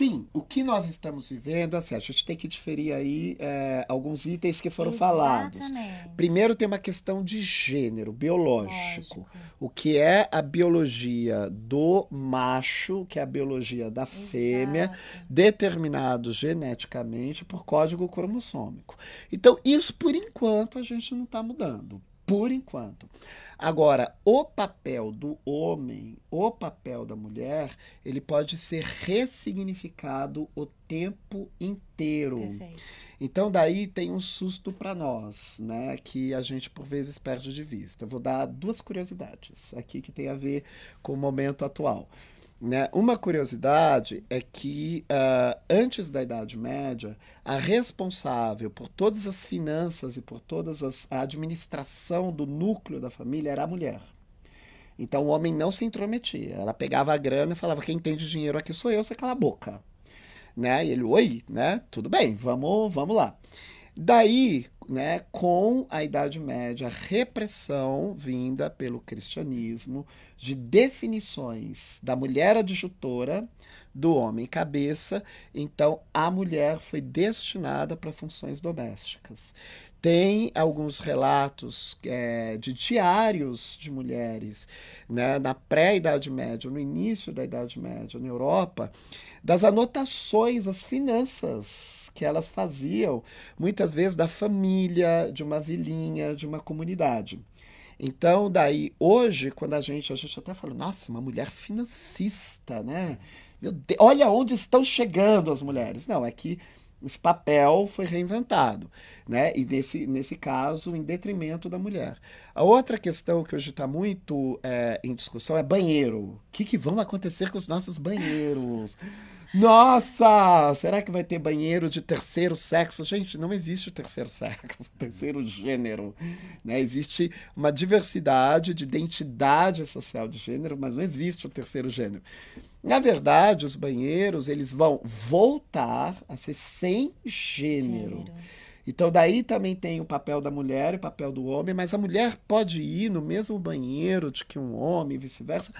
Sim, 0.00 0.26
o 0.32 0.40
que 0.40 0.62
nós 0.62 0.88
estamos 0.88 1.28
vivendo, 1.28 1.74
assim, 1.74 1.94
a 1.94 1.98
gente 1.98 2.24
tem 2.24 2.34
que 2.34 2.48
diferir 2.48 2.94
aí 2.94 3.36
é, 3.38 3.84
alguns 3.86 4.24
itens 4.24 4.58
que 4.58 4.70
foram 4.70 4.92
falados. 4.92 5.60
Exatamente. 5.60 6.08
Primeiro 6.16 6.54
tem 6.54 6.66
uma 6.66 6.78
questão 6.78 7.22
de 7.22 7.42
gênero 7.42 8.10
biológico. 8.10 9.18
Lógico. 9.18 9.28
O 9.60 9.68
que 9.68 9.98
é 9.98 10.26
a 10.32 10.40
biologia 10.40 11.50
do 11.50 12.06
macho, 12.10 13.04
que 13.10 13.18
é 13.18 13.22
a 13.22 13.26
biologia 13.26 13.90
da 13.90 14.06
fêmea, 14.06 14.84
Exato. 14.84 15.26
determinado 15.28 16.32
geneticamente 16.32 17.44
por 17.44 17.66
código 17.66 18.08
cromossômico. 18.08 18.96
Então, 19.30 19.58
isso 19.62 19.92
por 19.92 20.14
enquanto 20.14 20.78
a 20.78 20.82
gente 20.82 21.14
não 21.14 21.24
está 21.24 21.42
mudando. 21.42 22.00
Por 22.24 22.50
enquanto. 22.50 23.06
Agora, 23.62 24.16
o 24.24 24.42
papel 24.42 25.12
do 25.12 25.38
homem, 25.44 26.16
o 26.30 26.50
papel 26.50 27.04
da 27.04 27.14
mulher, 27.14 27.76
ele 28.02 28.18
pode 28.18 28.56
ser 28.56 28.82
ressignificado 28.82 30.48
o 30.56 30.64
tempo 30.64 31.46
inteiro. 31.60 32.38
Perfeito. 32.38 32.80
Então 33.20 33.50
daí 33.50 33.86
tem 33.86 34.10
um 34.10 34.18
susto 34.18 34.72
para 34.72 34.94
nós, 34.94 35.56
né, 35.58 35.98
que 35.98 36.32
a 36.32 36.40
gente 36.40 36.70
por 36.70 36.86
vezes 36.86 37.18
perde 37.18 37.52
de 37.52 37.62
vista. 37.62 38.06
Eu 38.06 38.08
vou 38.08 38.18
dar 38.18 38.46
duas 38.46 38.80
curiosidades 38.80 39.74
aqui 39.74 40.00
que 40.00 40.10
tem 40.10 40.28
a 40.28 40.34
ver 40.34 40.64
com 41.02 41.12
o 41.12 41.18
momento 41.18 41.62
atual. 41.62 42.08
Né? 42.60 42.88
Uma 42.92 43.16
curiosidade 43.16 44.22
é 44.28 44.40
que 44.40 45.04
ah, 45.08 45.58
antes 45.68 46.10
da 46.10 46.22
Idade 46.22 46.58
Média, 46.58 47.16
a 47.44 47.56
responsável 47.56 48.70
por 48.70 48.86
todas 48.88 49.26
as 49.26 49.46
finanças 49.46 50.16
e 50.16 50.20
por 50.20 50.40
toda 50.40 50.72
a 51.10 51.20
administração 51.20 52.30
do 52.30 52.46
núcleo 52.46 53.00
da 53.00 53.10
família 53.10 53.50
era 53.50 53.64
a 53.64 53.66
mulher. 53.66 54.00
Então 54.98 55.24
o 55.24 55.28
homem 55.28 55.54
não 55.54 55.72
se 55.72 55.84
intrometia. 55.84 56.56
Ela 56.56 56.74
pegava 56.74 57.14
a 57.14 57.16
grana 57.16 57.54
e 57.54 57.56
falava: 57.56 57.80
quem 57.80 57.98
tem 57.98 58.14
de 58.14 58.28
dinheiro 58.28 58.58
aqui 58.58 58.74
sou 58.74 58.90
eu, 58.90 59.02
você 59.02 59.14
cala 59.14 59.32
a 59.32 59.36
boca 59.36 59.82
né? 60.56 60.84
E 60.84 60.90
ele, 60.90 61.02
oi, 61.02 61.42
né? 61.48 61.80
Tudo 61.90 62.08
bem, 62.08 62.34
vamos, 62.34 62.92
vamos 62.92 63.16
lá. 63.16 63.34
Daí, 63.96 64.66
né, 64.90 65.20
com 65.30 65.86
a 65.88 66.02
Idade 66.02 66.40
Média, 66.40 66.88
a 66.88 66.90
repressão 66.90 68.12
vinda 68.12 68.68
pelo 68.68 68.98
cristianismo 68.98 70.04
de 70.36 70.52
definições 70.52 72.00
da 72.02 72.16
mulher 72.16 72.56
adjutora, 72.56 73.48
do 73.94 74.16
homem 74.16 74.46
cabeça, 74.46 75.22
então 75.54 76.00
a 76.12 76.28
mulher 76.28 76.80
foi 76.80 77.00
destinada 77.00 77.96
para 77.96 78.12
funções 78.12 78.60
domésticas. 78.60 79.54
Tem 80.02 80.50
alguns 80.54 80.98
relatos 80.98 81.96
é, 82.04 82.56
de 82.56 82.72
diários 82.72 83.78
de 83.80 83.92
mulheres 83.92 84.66
né, 85.08 85.38
na 85.38 85.54
pré-Idade 85.54 86.30
Média, 86.30 86.68
no 86.68 86.80
início 86.80 87.32
da 87.32 87.44
Idade 87.44 87.78
Média, 87.78 88.18
na 88.18 88.26
Europa, 88.26 88.90
das 89.42 89.62
anotações, 89.62 90.66
as 90.66 90.82
finanças 90.82 91.99
que 92.14 92.24
elas 92.24 92.48
faziam, 92.48 93.22
muitas 93.58 93.94
vezes 93.94 94.16
da 94.16 94.28
família, 94.28 95.30
de 95.32 95.42
uma 95.42 95.60
vilinha, 95.60 96.34
de 96.34 96.46
uma 96.46 96.60
comunidade. 96.60 97.40
Então, 97.98 98.50
daí, 98.50 98.94
hoje, 98.98 99.50
quando 99.50 99.74
a 99.74 99.80
gente, 99.80 100.12
a 100.12 100.16
gente 100.16 100.38
até 100.38 100.54
fala, 100.54 100.72
nossa, 100.72 101.10
uma 101.12 101.20
mulher 101.20 101.50
financista, 101.50 102.82
né? 102.82 103.18
Meu 103.60 103.72
Deus, 103.72 103.98
olha 104.00 104.30
onde 104.30 104.54
estão 104.54 104.82
chegando 104.82 105.52
as 105.52 105.60
mulheres. 105.60 106.06
Não, 106.06 106.24
é 106.24 106.30
que 106.30 106.58
esse 107.04 107.18
papel 107.18 107.86
foi 107.86 108.04
reinventado, 108.04 108.90
né? 109.28 109.52
E 109.54 109.64
nesse, 109.64 110.06
nesse 110.06 110.36
caso, 110.36 110.94
em 110.94 111.02
detrimento 111.02 111.68
da 111.68 111.78
mulher. 111.78 112.18
A 112.54 112.62
outra 112.62 112.98
questão 112.98 113.42
que 113.42 113.54
hoje 113.54 113.70
está 113.70 113.86
muito 113.86 114.58
é, 114.62 115.00
em 115.04 115.14
discussão 115.14 115.56
é 115.56 115.62
banheiro. 115.62 116.18
O 116.20 116.40
que, 116.52 116.64
que 116.64 116.78
vão 116.78 116.98
acontecer 117.00 117.50
com 117.50 117.58
os 117.58 117.68
nossos 117.68 117.98
banheiros? 117.98 118.96
Nossa, 119.52 120.74
será 120.76 121.02
que 121.02 121.10
vai 121.10 121.24
ter 121.24 121.38
banheiro 121.38 121.90
de 121.90 122.00
terceiro 122.00 122.54
sexo? 122.54 123.02
Gente, 123.04 123.36
não 123.36 123.52
existe 123.52 123.88
o 123.88 123.92
terceiro 123.92 124.28
sexo, 124.28 124.84
o 124.84 124.90
terceiro 124.98 125.44
gênero. 125.44 126.14
Né? 126.64 126.78
Existe 126.78 127.32
uma 127.56 127.72
diversidade 127.72 128.72
de 128.72 128.84
identidade 128.84 129.84
social 129.86 130.28
de 130.28 130.38
gênero, 130.38 130.76
mas 130.78 130.94
não 130.94 131.02
existe 131.02 131.46
o 131.46 131.50
terceiro 131.50 131.90
gênero. 131.90 132.22
Na 132.82 133.00
verdade, 133.00 133.66
os 133.66 133.74
banheiros 133.74 134.46
eles 134.46 134.72
vão 134.72 135.00
voltar 135.04 136.16
a 136.28 136.36
ser 136.36 136.54
sem 136.54 137.12
gênero. 137.24 138.18
gênero. 138.18 138.32
Então, 138.86 139.10
daí 139.10 139.42
também 139.42 139.74
tem 139.74 140.00
o 140.00 140.04
papel 140.04 140.40
da 140.40 140.50
mulher 140.50 140.94
e 140.94 140.96
o 140.96 141.00
papel 141.00 141.30
do 141.30 141.44
homem, 141.44 141.74
mas 141.74 141.92
a 141.92 141.98
mulher 141.98 142.38
pode 142.48 142.82
ir 142.82 143.10
no 143.10 143.20
mesmo 143.20 143.58
banheiro 143.58 144.30
de 144.30 144.44
que 144.44 144.58
um 144.58 144.74
homem, 144.74 145.18
vice-versa. 145.18 145.72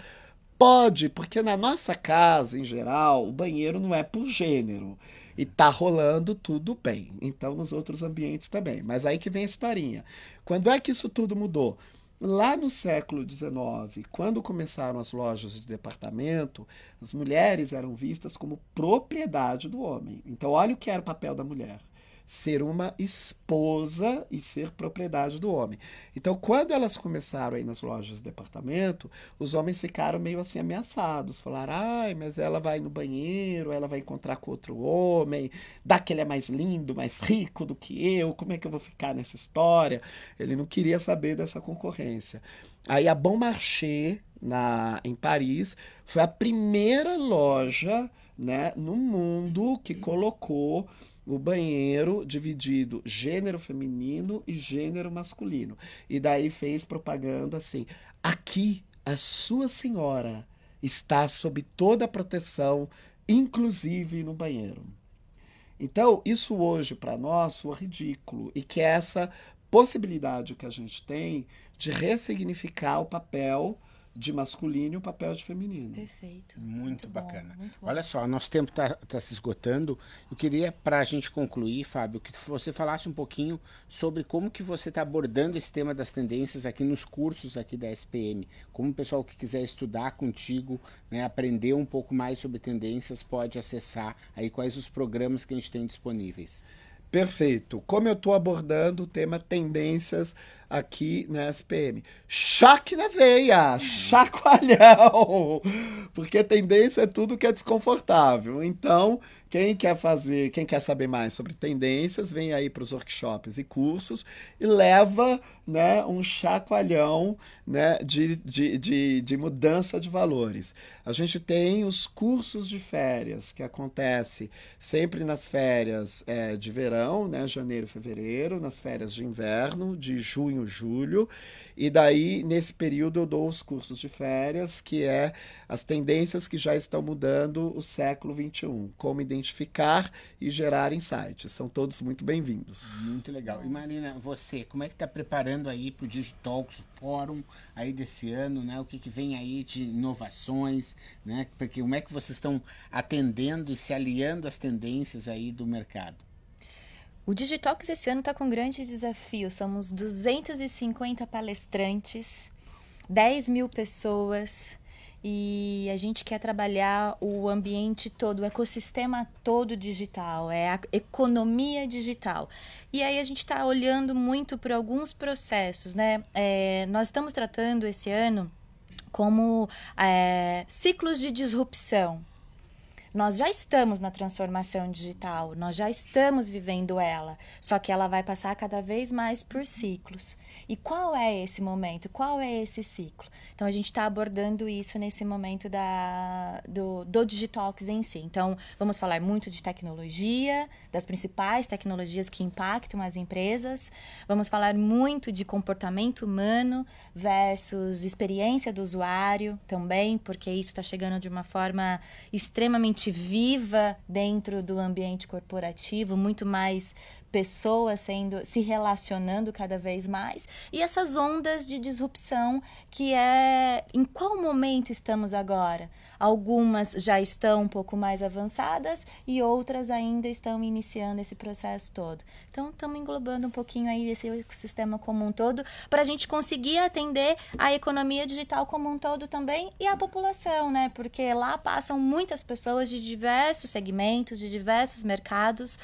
Pode, 0.60 1.08
porque 1.08 1.40
na 1.40 1.56
nossa 1.56 1.94
casa, 1.94 2.58
em 2.58 2.64
geral, 2.64 3.26
o 3.26 3.32
banheiro 3.32 3.80
não 3.80 3.94
é 3.94 4.02
por 4.02 4.26
gênero. 4.28 4.98
E 5.34 5.46
tá 5.46 5.70
rolando 5.70 6.34
tudo 6.34 6.78
bem. 6.82 7.14
Então, 7.22 7.54
nos 7.54 7.72
outros 7.72 8.02
ambientes 8.02 8.46
também. 8.46 8.82
Mas 8.82 9.06
aí 9.06 9.16
que 9.16 9.30
vem 9.30 9.40
a 9.40 9.46
historinha. 9.46 10.04
Quando 10.44 10.68
é 10.68 10.78
que 10.78 10.90
isso 10.90 11.08
tudo 11.08 11.34
mudou? 11.34 11.78
Lá 12.20 12.58
no 12.58 12.68
século 12.68 13.22
XIX, 13.26 14.06
quando 14.10 14.42
começaram 14.42 15.00
as 15.00 15.12
lojas 15.12 15.54
de 15.54 15.66
departamento, 15.66 16.68
as 17.00 17.14
mulheres 17.14 17.72
eram 17.72 17.94
vistas 17.94 18.36
como 18.36 18.60
propriedade 18.74 19.66
do 19.66 19.80
homem. 19.80 20.20
Então, 20.26 20.50
olha 20.50 20.74
o 20.74 20.76
que 20.76 20.90
era 20.90 21.00
o 21.00 21.04
papel 21.04 21.34
da 21.34 21.42
mulher 21.42 21.80
ser 22.30 22.62
uma 22.62 22.94
esposa 22.96 24.24
e 24.30 24.38
ser 24.38 24.70
propriedade 24.70 25.40
do 25.40 25.52
homem. 25.52 25.76
Então, 26.14 26.36
quando 26.36 26.70
elas 26.70 26.96
começaram 26.96 27.56
aí 27.56 27.64
nas 27.64 27.82
lojas 27.82 28.18
de 28.18 28.22
departamento, 28.22 29.10
os 29.36 29.52
homens 29.52 29.80
ficaram 29.80 30.16
meio 30.20 30.38
assim 30.38 30.60
ameaçados. 30.60 31.40
Falaram, 31.40 31.72
ai, 31.74 32.14
mas 32.14 32.38
ela 32.38 32.60
vai 32.60 32.78
no 32.78 32.88
banheiro, 32.88 33.72
ela 33.72 33.88
vai 33.88 33.98
encontrar 33.98 34.36
com 34.36 34.52
outro 34.52 34.78
homem, 34.78 35.50
dá 35.84 35.98
que 35.98 36.12
ele 36.12 36.20
é 36.20 36.24
mais 36.24 36.48
lindo, 36.48 36.94
mais 36.94 37.18
rico 37.18 37.66
do 37.66 37.74
que 37.74 38.16
eu, 38.16 38.32
como 38.32 38.52
é 38.52 38.58
que 38.58 38.66
eu 38.66 38.70
vou 38.70 38.78
ficar 38.78 39.12
nessa 39.12 39.34
história? 39.34 40.00
Ele 40.38 40.54
não 40.54 40.66
queria 40.66 41.00
saber 41.00 41.34
dessa 41.34 41.60
concorrência. 41.60 42.40
Aí 42.86 43.08
a 43.08 43.14
Bon 43.14 43.36
Marché, 43.36 44.20
na, 44.40 45.00
em 45.02 45.16
Paris, 45.16 45.76
foi 46.04 46.22
a 46.22 46.28
primeira 46.28 47.16
loja 47.16 48.08
né, 48.38 48.72
no 48.76 48.94
mundo 48.94 49.80
que 49.82 49.94
colocou 49.96 50.88
o 51.26 51.38
banheiro 51.38 52.24
dividido 52.24 53.02
gênero 53.04 53.58
feminino 53.58 54.42
e 54.46 54.54
gênero 54.54 55.10
masculino. 55.10 55.76
E 56.08 56.18
daí 56.18 56.50
fez 56.50 56.84
propaganda 56.84 57.56
assim: 57.56 57.86
aqui 58.22 58.82
a 59.04 59.16
sua 59.16 59.68
senhora 59.68 60.46
está 60.82 61.28
sob 61.28 61.62
toda 61.62 62.04
a 62.04 62.08
proteção, 62.08 62.88
inclusive 63.28 64.22
no 64.22 64.34
banheiro. 64.34 64.84
Então, 65.78 66.20
isso 66.24 66.54
hoje 66.56 66.94
para 66.94 67.16
nós 67.16 67.54
soa 67.54 67.74
ridículo 67.74 68.52
e 68.54 68.62
que 68.62 68.80
é 68.80 68.84
essa 68.84 69.30
possibilidade 69.70 70.54
que 70.54 70.66
a 70.66 70.70
gente 70.70 71.02
tem 71.06 71.46
de 71.78 71.90
ressignificar 71.90 73.00
o 73.00 73.06
papel 73.06 73.78
de 74.20 74.34
masculino 74.34 74.94
e 74.94 74.96
o 74.98 75.00
papel 75.00 75.34
de 75.34 75.42
feminino. 75.42 75.94
Perfeito. 75.94 76.60
Muito, 76.60 76.84
muito 76.84 77.08
bacana. 77.08 77.54
Bom, 77.54 77.62
muito 77.62 77.78
Olha 77.80 78.02
só, 78.02 78.26
nosso 78.26 78.50
tempo 78.50 78.70
está 78.70 78.90
tá 78.94 79.18
se 79.18 79.32
esgotando. 79.32 79.98
Eu 80.30 80.36
queria, 80.36 80.70
para 80.70 80.98
a 80.98 81.04
gente 81.04 81.30
concluir, 81.30 81.84
Fábio, 81.84 82.20
que 82.20 82.30
você 82.46 82.70
falasse 82.70 83.08
um 83.08 83.14
pouquinho 83.14 83.58
sobre 83.88 84.22
como 84.22 84.50
que 84.50 84.62
você 84.62 84.90
está 84.90 85.00
abordando 85.00 85.56
esse 85.56 85.72
tema 85.72 85.94
das 85.94 86.12
tendências 86.12 86.66
aqui 86.66 86.84
nos 86.84 87.02
cursos 87.02 87.56
aqui 87.56 87.78
da 87.78 87.90
SPM. 87.90 88.46
Como 88.70 88.90
o 88.90 88.94
pessoal 88.94 89.24
que 89.24 89.34
quiser 89.34 89.62
estudar 89.62 90.10
contigo, 90.10 90.78
né, 91.10 91.24
aprender 91.24 91.72
um 91.72 91.86
pouco 91.86 92.14
mais 92.14 92.38
sobre 92.38 92.58
tendências, 92.58 93.22
pode 93.22 93.58
acessar 93.58 94.14
aí 94.36 94.50
quais 94.50 94.76
os 94.76 94.86
programas 94.86 95.46
que 95.46 95.54
a 95.54 95.56
gente 95.56 95.70
tem 95.70 95.86
disponíveis. 95.86 96.62
Perfeito. 97.10 97.82
Como 97.86 98.08
eu 98.08 98.12
estou 98.12 98.34
abordando 98.34 99.02
o 99.02 99.06
tema 99.06 99.38
tendências 99.38 100.34
aqui 100.70 101.26
na 101.28 101.50
SPM. 101.50 102.04
Choque 102.28 102.94
na 102.94 103.08
veia, 103.08 103.76
chacoalhão, 103.80 105.60
porque 106.14 106.44
tendência 106.44 107.02
é 107.02 107.06
tudo 107.08 107.36
que 107.36 107.46
é 107.46 107.52
desconfortável. 107.52 108.62
Então, 108.62 109.20
quem 109.50 109.74
quer 109.74 109.96
fazer, 109.96 110.50
quem 110.50 110.64
quer 110.64 110.78
saber 110.78 111.08
mais 111.08 111.34
sobre 111.34 111.52
tendências, 111.52 112.30
vem 112.30 112.52
aí 112.52 112.70
para 112.70 112.84
os 112.84 112.92
workshops 112.92 113.58
e 113.58 113.64
cursos 113.64 114.24
e 114.60 114.64
leva 114.64 115.40
né, 115.66 116.04
um 116.04 116.22
chacoalhão 116.22 117.36
né, 117.66 117.98
de, 117.98 118.36
de, 118.36 118.78
de, 118.78 119.20
de 119.20 119.36
mudança 119.36 120.00
de 120.00 120.08
valores. 120.08 120.74
A 121.04 121.12
gente 121.12 121.38
tem 121.38 121.84
os 121.84 122.06
cursos 122.06 122.68
de 122.68 122.78
férias, 122.78 123.52
que 123.52 123.62
acontece 123.62 124.50
sempre 124.78 125.24
nas 125.24 125.48
férias 125.48 126.24
é, 126.26 126.56
de 126.56 126.70
verão, 126.70 127.28
né, 127.28 127.46
janeiro, 127.46 127.86
fevereiro, 127.86 128.60
nas 128.60 128.80
férias 128.80 129.12
de 129.12 129.24
inverno, 129.24 129.96
de 129.96 130.18
junho, 130.18 130.66
julho. 130.66 131.28
E 131.76 131.88
daí, 131.88 132.42
nesse 132.42 132.72
período, 132.72 133.20
eu 133.20 133.26
dou 133.26 133.48
os 133.48 133.62
cursos 133.62 133.98
de 133.98 134.08
férias, 134.08 134.80
que 134.80 135.04
é 135.04 135.32
as 135.68 135.84
tendências 135.84 136.48
que 136.48 136.58
já 136.58 136.74
estão 136.74 137.00
mudando 137.00 137.76
o 137.76 137.82
século 137.82 138.34
XXI. 138.34 138.90
Como 138.96 139.20
identificar 139.20 139.39
e 140.40 140.50
gerar 140.50 140.92
insights. 140.92 141.52
São 141.52 141.68
todos 141.68 142.00
muito 142.00 142.24
bem-vindos. 142.24 143.02
Muito 143.06 143.32
legal. 143.32 143.64
E 143.64 143.68
Marina, 143.68 144.18
você, 144.18 144.64
como 144.64 144.82
é 144.82 144.88
que 144.88 144.94
está 144.94 145.06
preparando 145.06 145.68
aí 145.68 145.90
para 145.90 146.04
o 146.04 146.08
Digitalks, 146.08 146.78
o 146.80 146.84
fórum 146.98 147.42
aí 147.74 147.92
desse 147.92 148.32
ano, 148.32 148.62
né? 148.62 148.80
O 148.80 148.84
que, 148.84 148.98
que 148.98 149.08
vem 149.08 149.36
aí 149.36 149.64
de 149.64 149.82
inovações, 149.82 150.96
né? 151.24 151.46
Porque 151.56 151.80
como 151.80 151.94
é 151.94 152.00
que 152.00 152.12
vocês 152.12 152.36
estão 152.36 152.60
atendendo 152.90 153.72
e 153.72 153.76
se 153.76 153.94
aliando 153.94 154.48
às 154.48 154.58
tendências 154.58 155.28
aí 155.28 155.52
do 155.52 155.66
mercado? 155.66 156.16
O 157.24 157.34
Digitox 157.34 157.88
esse 157.88 158.10
ano 158.10 158.20
está 158.20 158.34
com 158.34 158.44
um 158.44 158.50
grande 158.50 158.84
desafio. 158.84 159.50
Somos 159.50 159.92
250 159.92 161.26
palestrantes, 161.26 162.50
10 163.08 163.48
mil 163.48 163.68
pessoas 163.68 164.79
e 165.22 165.88
a 165.92 165.96
gente 165.96 166.24
quer 166.24 166.38
trabalhar 166.38 167.16
o 167.20 167.48
ambiente 167.48 168.08
todo, 168.08 168.40
o 168.40 168.44
ecossistema 168.44 169.28
todo 169.44 169.76
digital, 169.76 170.50
é 170.50 170.70
a 170.70 170.80
economia 170.92 171.86
digital. 171.86 172.48
E 172.92 173.02
aí 173.02 173.18
a 173.18 173.22
gente 173.22 173.38
está 173.38 173.64
olhando 173.64 174.14
muito 174.14 174.56
para 174.56 174.76
alguns 174.76 175.12
processos, 175.12 175.94
né? 175.94 176.24
É, 176.32 176.86
nós 176.86 177.08
estamos 177.08 177.32
tratando 177.32 177.86
esse 177.86 178.10
ano 178.10 178.50
como 179.12 179.68
é, 179.96 180.64
ciclos 180.68 181.18
de 181.18 181.30
disrupção. 181.30 182.24
Nós 183.12 183.38
já 183.38 183.50
estamos 183.50 183.98
na 183.98 184.08
transformação 184.08 184.88
digital, 184.88 185.56
nós 185.56 185.74
já 185.74 185.90
estamos 185.90 186.48
vivendo 186.48 187.00
ela, 187.00 187.36
só 187.60 187.76
que 187.76 187.90
ela 187.90 188.06
vai 188.06 188.22
passar 188.22 188.54
cada 188.54 188.80
vez 188.80 189.10
mais 189.10 189.42
por 189.42 189.66
ciclos. 189.66 190.38
E 190.68 190.76
qual 190.76 191.16
é 191.16 191.42
esse 191.42 191.60
momento? 191.60 192.08
Qual 192.08 192.38
é 192.38 192.62
esse 192.62 192.84
ciclo? 192.84 193.28
Então 193.52 193.66
a 193.66 193.70
gente 193.72 193.86
está 193.86 194.04
abordando 194.04 194.68
isso 194.68 194.96
nesse 194.96 195.24
momento 195.24 195.68
da, 195.68 196.62
do, 196.68 197.04
do 197.04 197.26
Digitalks 197.26 197.88
em 197.88 198.00
si. 198.00 198.20
Então 198.20 198.56
vamos 198.78 198.96
falar 198.96 199.20
muito 199.20 199.50
de 199.50 199.60
tecnologia, 199.60 200.68
das 200.92 201.04
principais 201.04 201.66
tecnologias 201.66 202.30
que 202.30 202.44
impactam 202.44 203.02
as 203.02 203.16
empresas. 203.16 203.90
Vamos 204.28 204.48
falar 204.48 204.74
muito 204.74 205.32
de 205.32 205.44
comportamento 205.44 206.22
humano 206.22 206.86
versus 207.12 208.04
experiência 208.04 208.72
do 208.72 208.82
usuário 208.82 209.58
também, 209.66 210.16
porque 210.16 210.50
isso 210.50 210.70
está 210.70 210.82
chegando 210.82 211.18
de 211.18 211.28
uma 211.28 211.42
forma 211.42 212.00
extremamente 212.32 212.99
viva 213.08 213.96
dentro 214.08 214.64
do 214.64 214.80
ambiente 214.80 215.28
corporativo, 215.28 216.16
muito 216.16 216.44
mais 216.44 216.92
pessoas 217.30 218.00
sendo 218.00 218.44
se 218.44 218.60
relacionando 218.60 219.52
cada 219.52 219.78
vez 219.78 220.08
mais. 220.08 220.48
E 220.72 220.82
essas 220.82 221.16
ondas 221.16 221.64
de 221.64 221.78
disrupção 221.78 222.60
que 222.90 223.14
é 223.14 223.84
em 223.94 224.04
qual 224.04 224.42
momento 224.42 224.90
estamos 224.90 225.32
agora 225.32 225.88
Algumas 226.20 226.92
já 226.92 227.18
estão 227.18 227.62
um 227.62 227.68
pouco 227.68 227.96
mais 227.96 228.22
avançadas 228.22 229.06
e 229.26 229.40
outras 229.40 229.90
ainda 229.90 230.28
estão 230.28 230.62
iniciando 230.62 231.18
esse 231.22 231.34
processo 231.34 231.90
todo. 231.92 232.22
Então, 232.50 232.68
estamos 232.68 233.00
englobando 233.00 233.46
um 233.46 233.50
pouquinho 233.50 233.88
aí 233.88 234.10
esse 234.10 234.28
ecossistema 234.28 234.98
como 234.98 235.24
um 235.24 235.32
todo 235.32 235.64
para 235.88 236.02
a 236.02 236.04
gente 236.04 236.28
conseguir 236.28 236.76
atender 236.76 237.38
a 237.56 237.72
economia 237.72 238.26
digital 238.26 238.66
como 238.66 238.90
um 238.90 238.98
todo 238.98 239.26
também 239.26 239.72
e 239.80 239.86
a 239.86 239.96
população, 239.96 240.70
né? 240.70 240.90
Porque 240.90 241.32
lá 241.32 241.56
passam 241.56 241.98
muitas 241.98 242.42
pessoas 242.42 242.90
de 242.90 243.02
diversos 243.02 243.70
segmentos, 243.70 244.38
de 244.38 244.50
diversos 244.50 245.02
mercados 245.02 245.78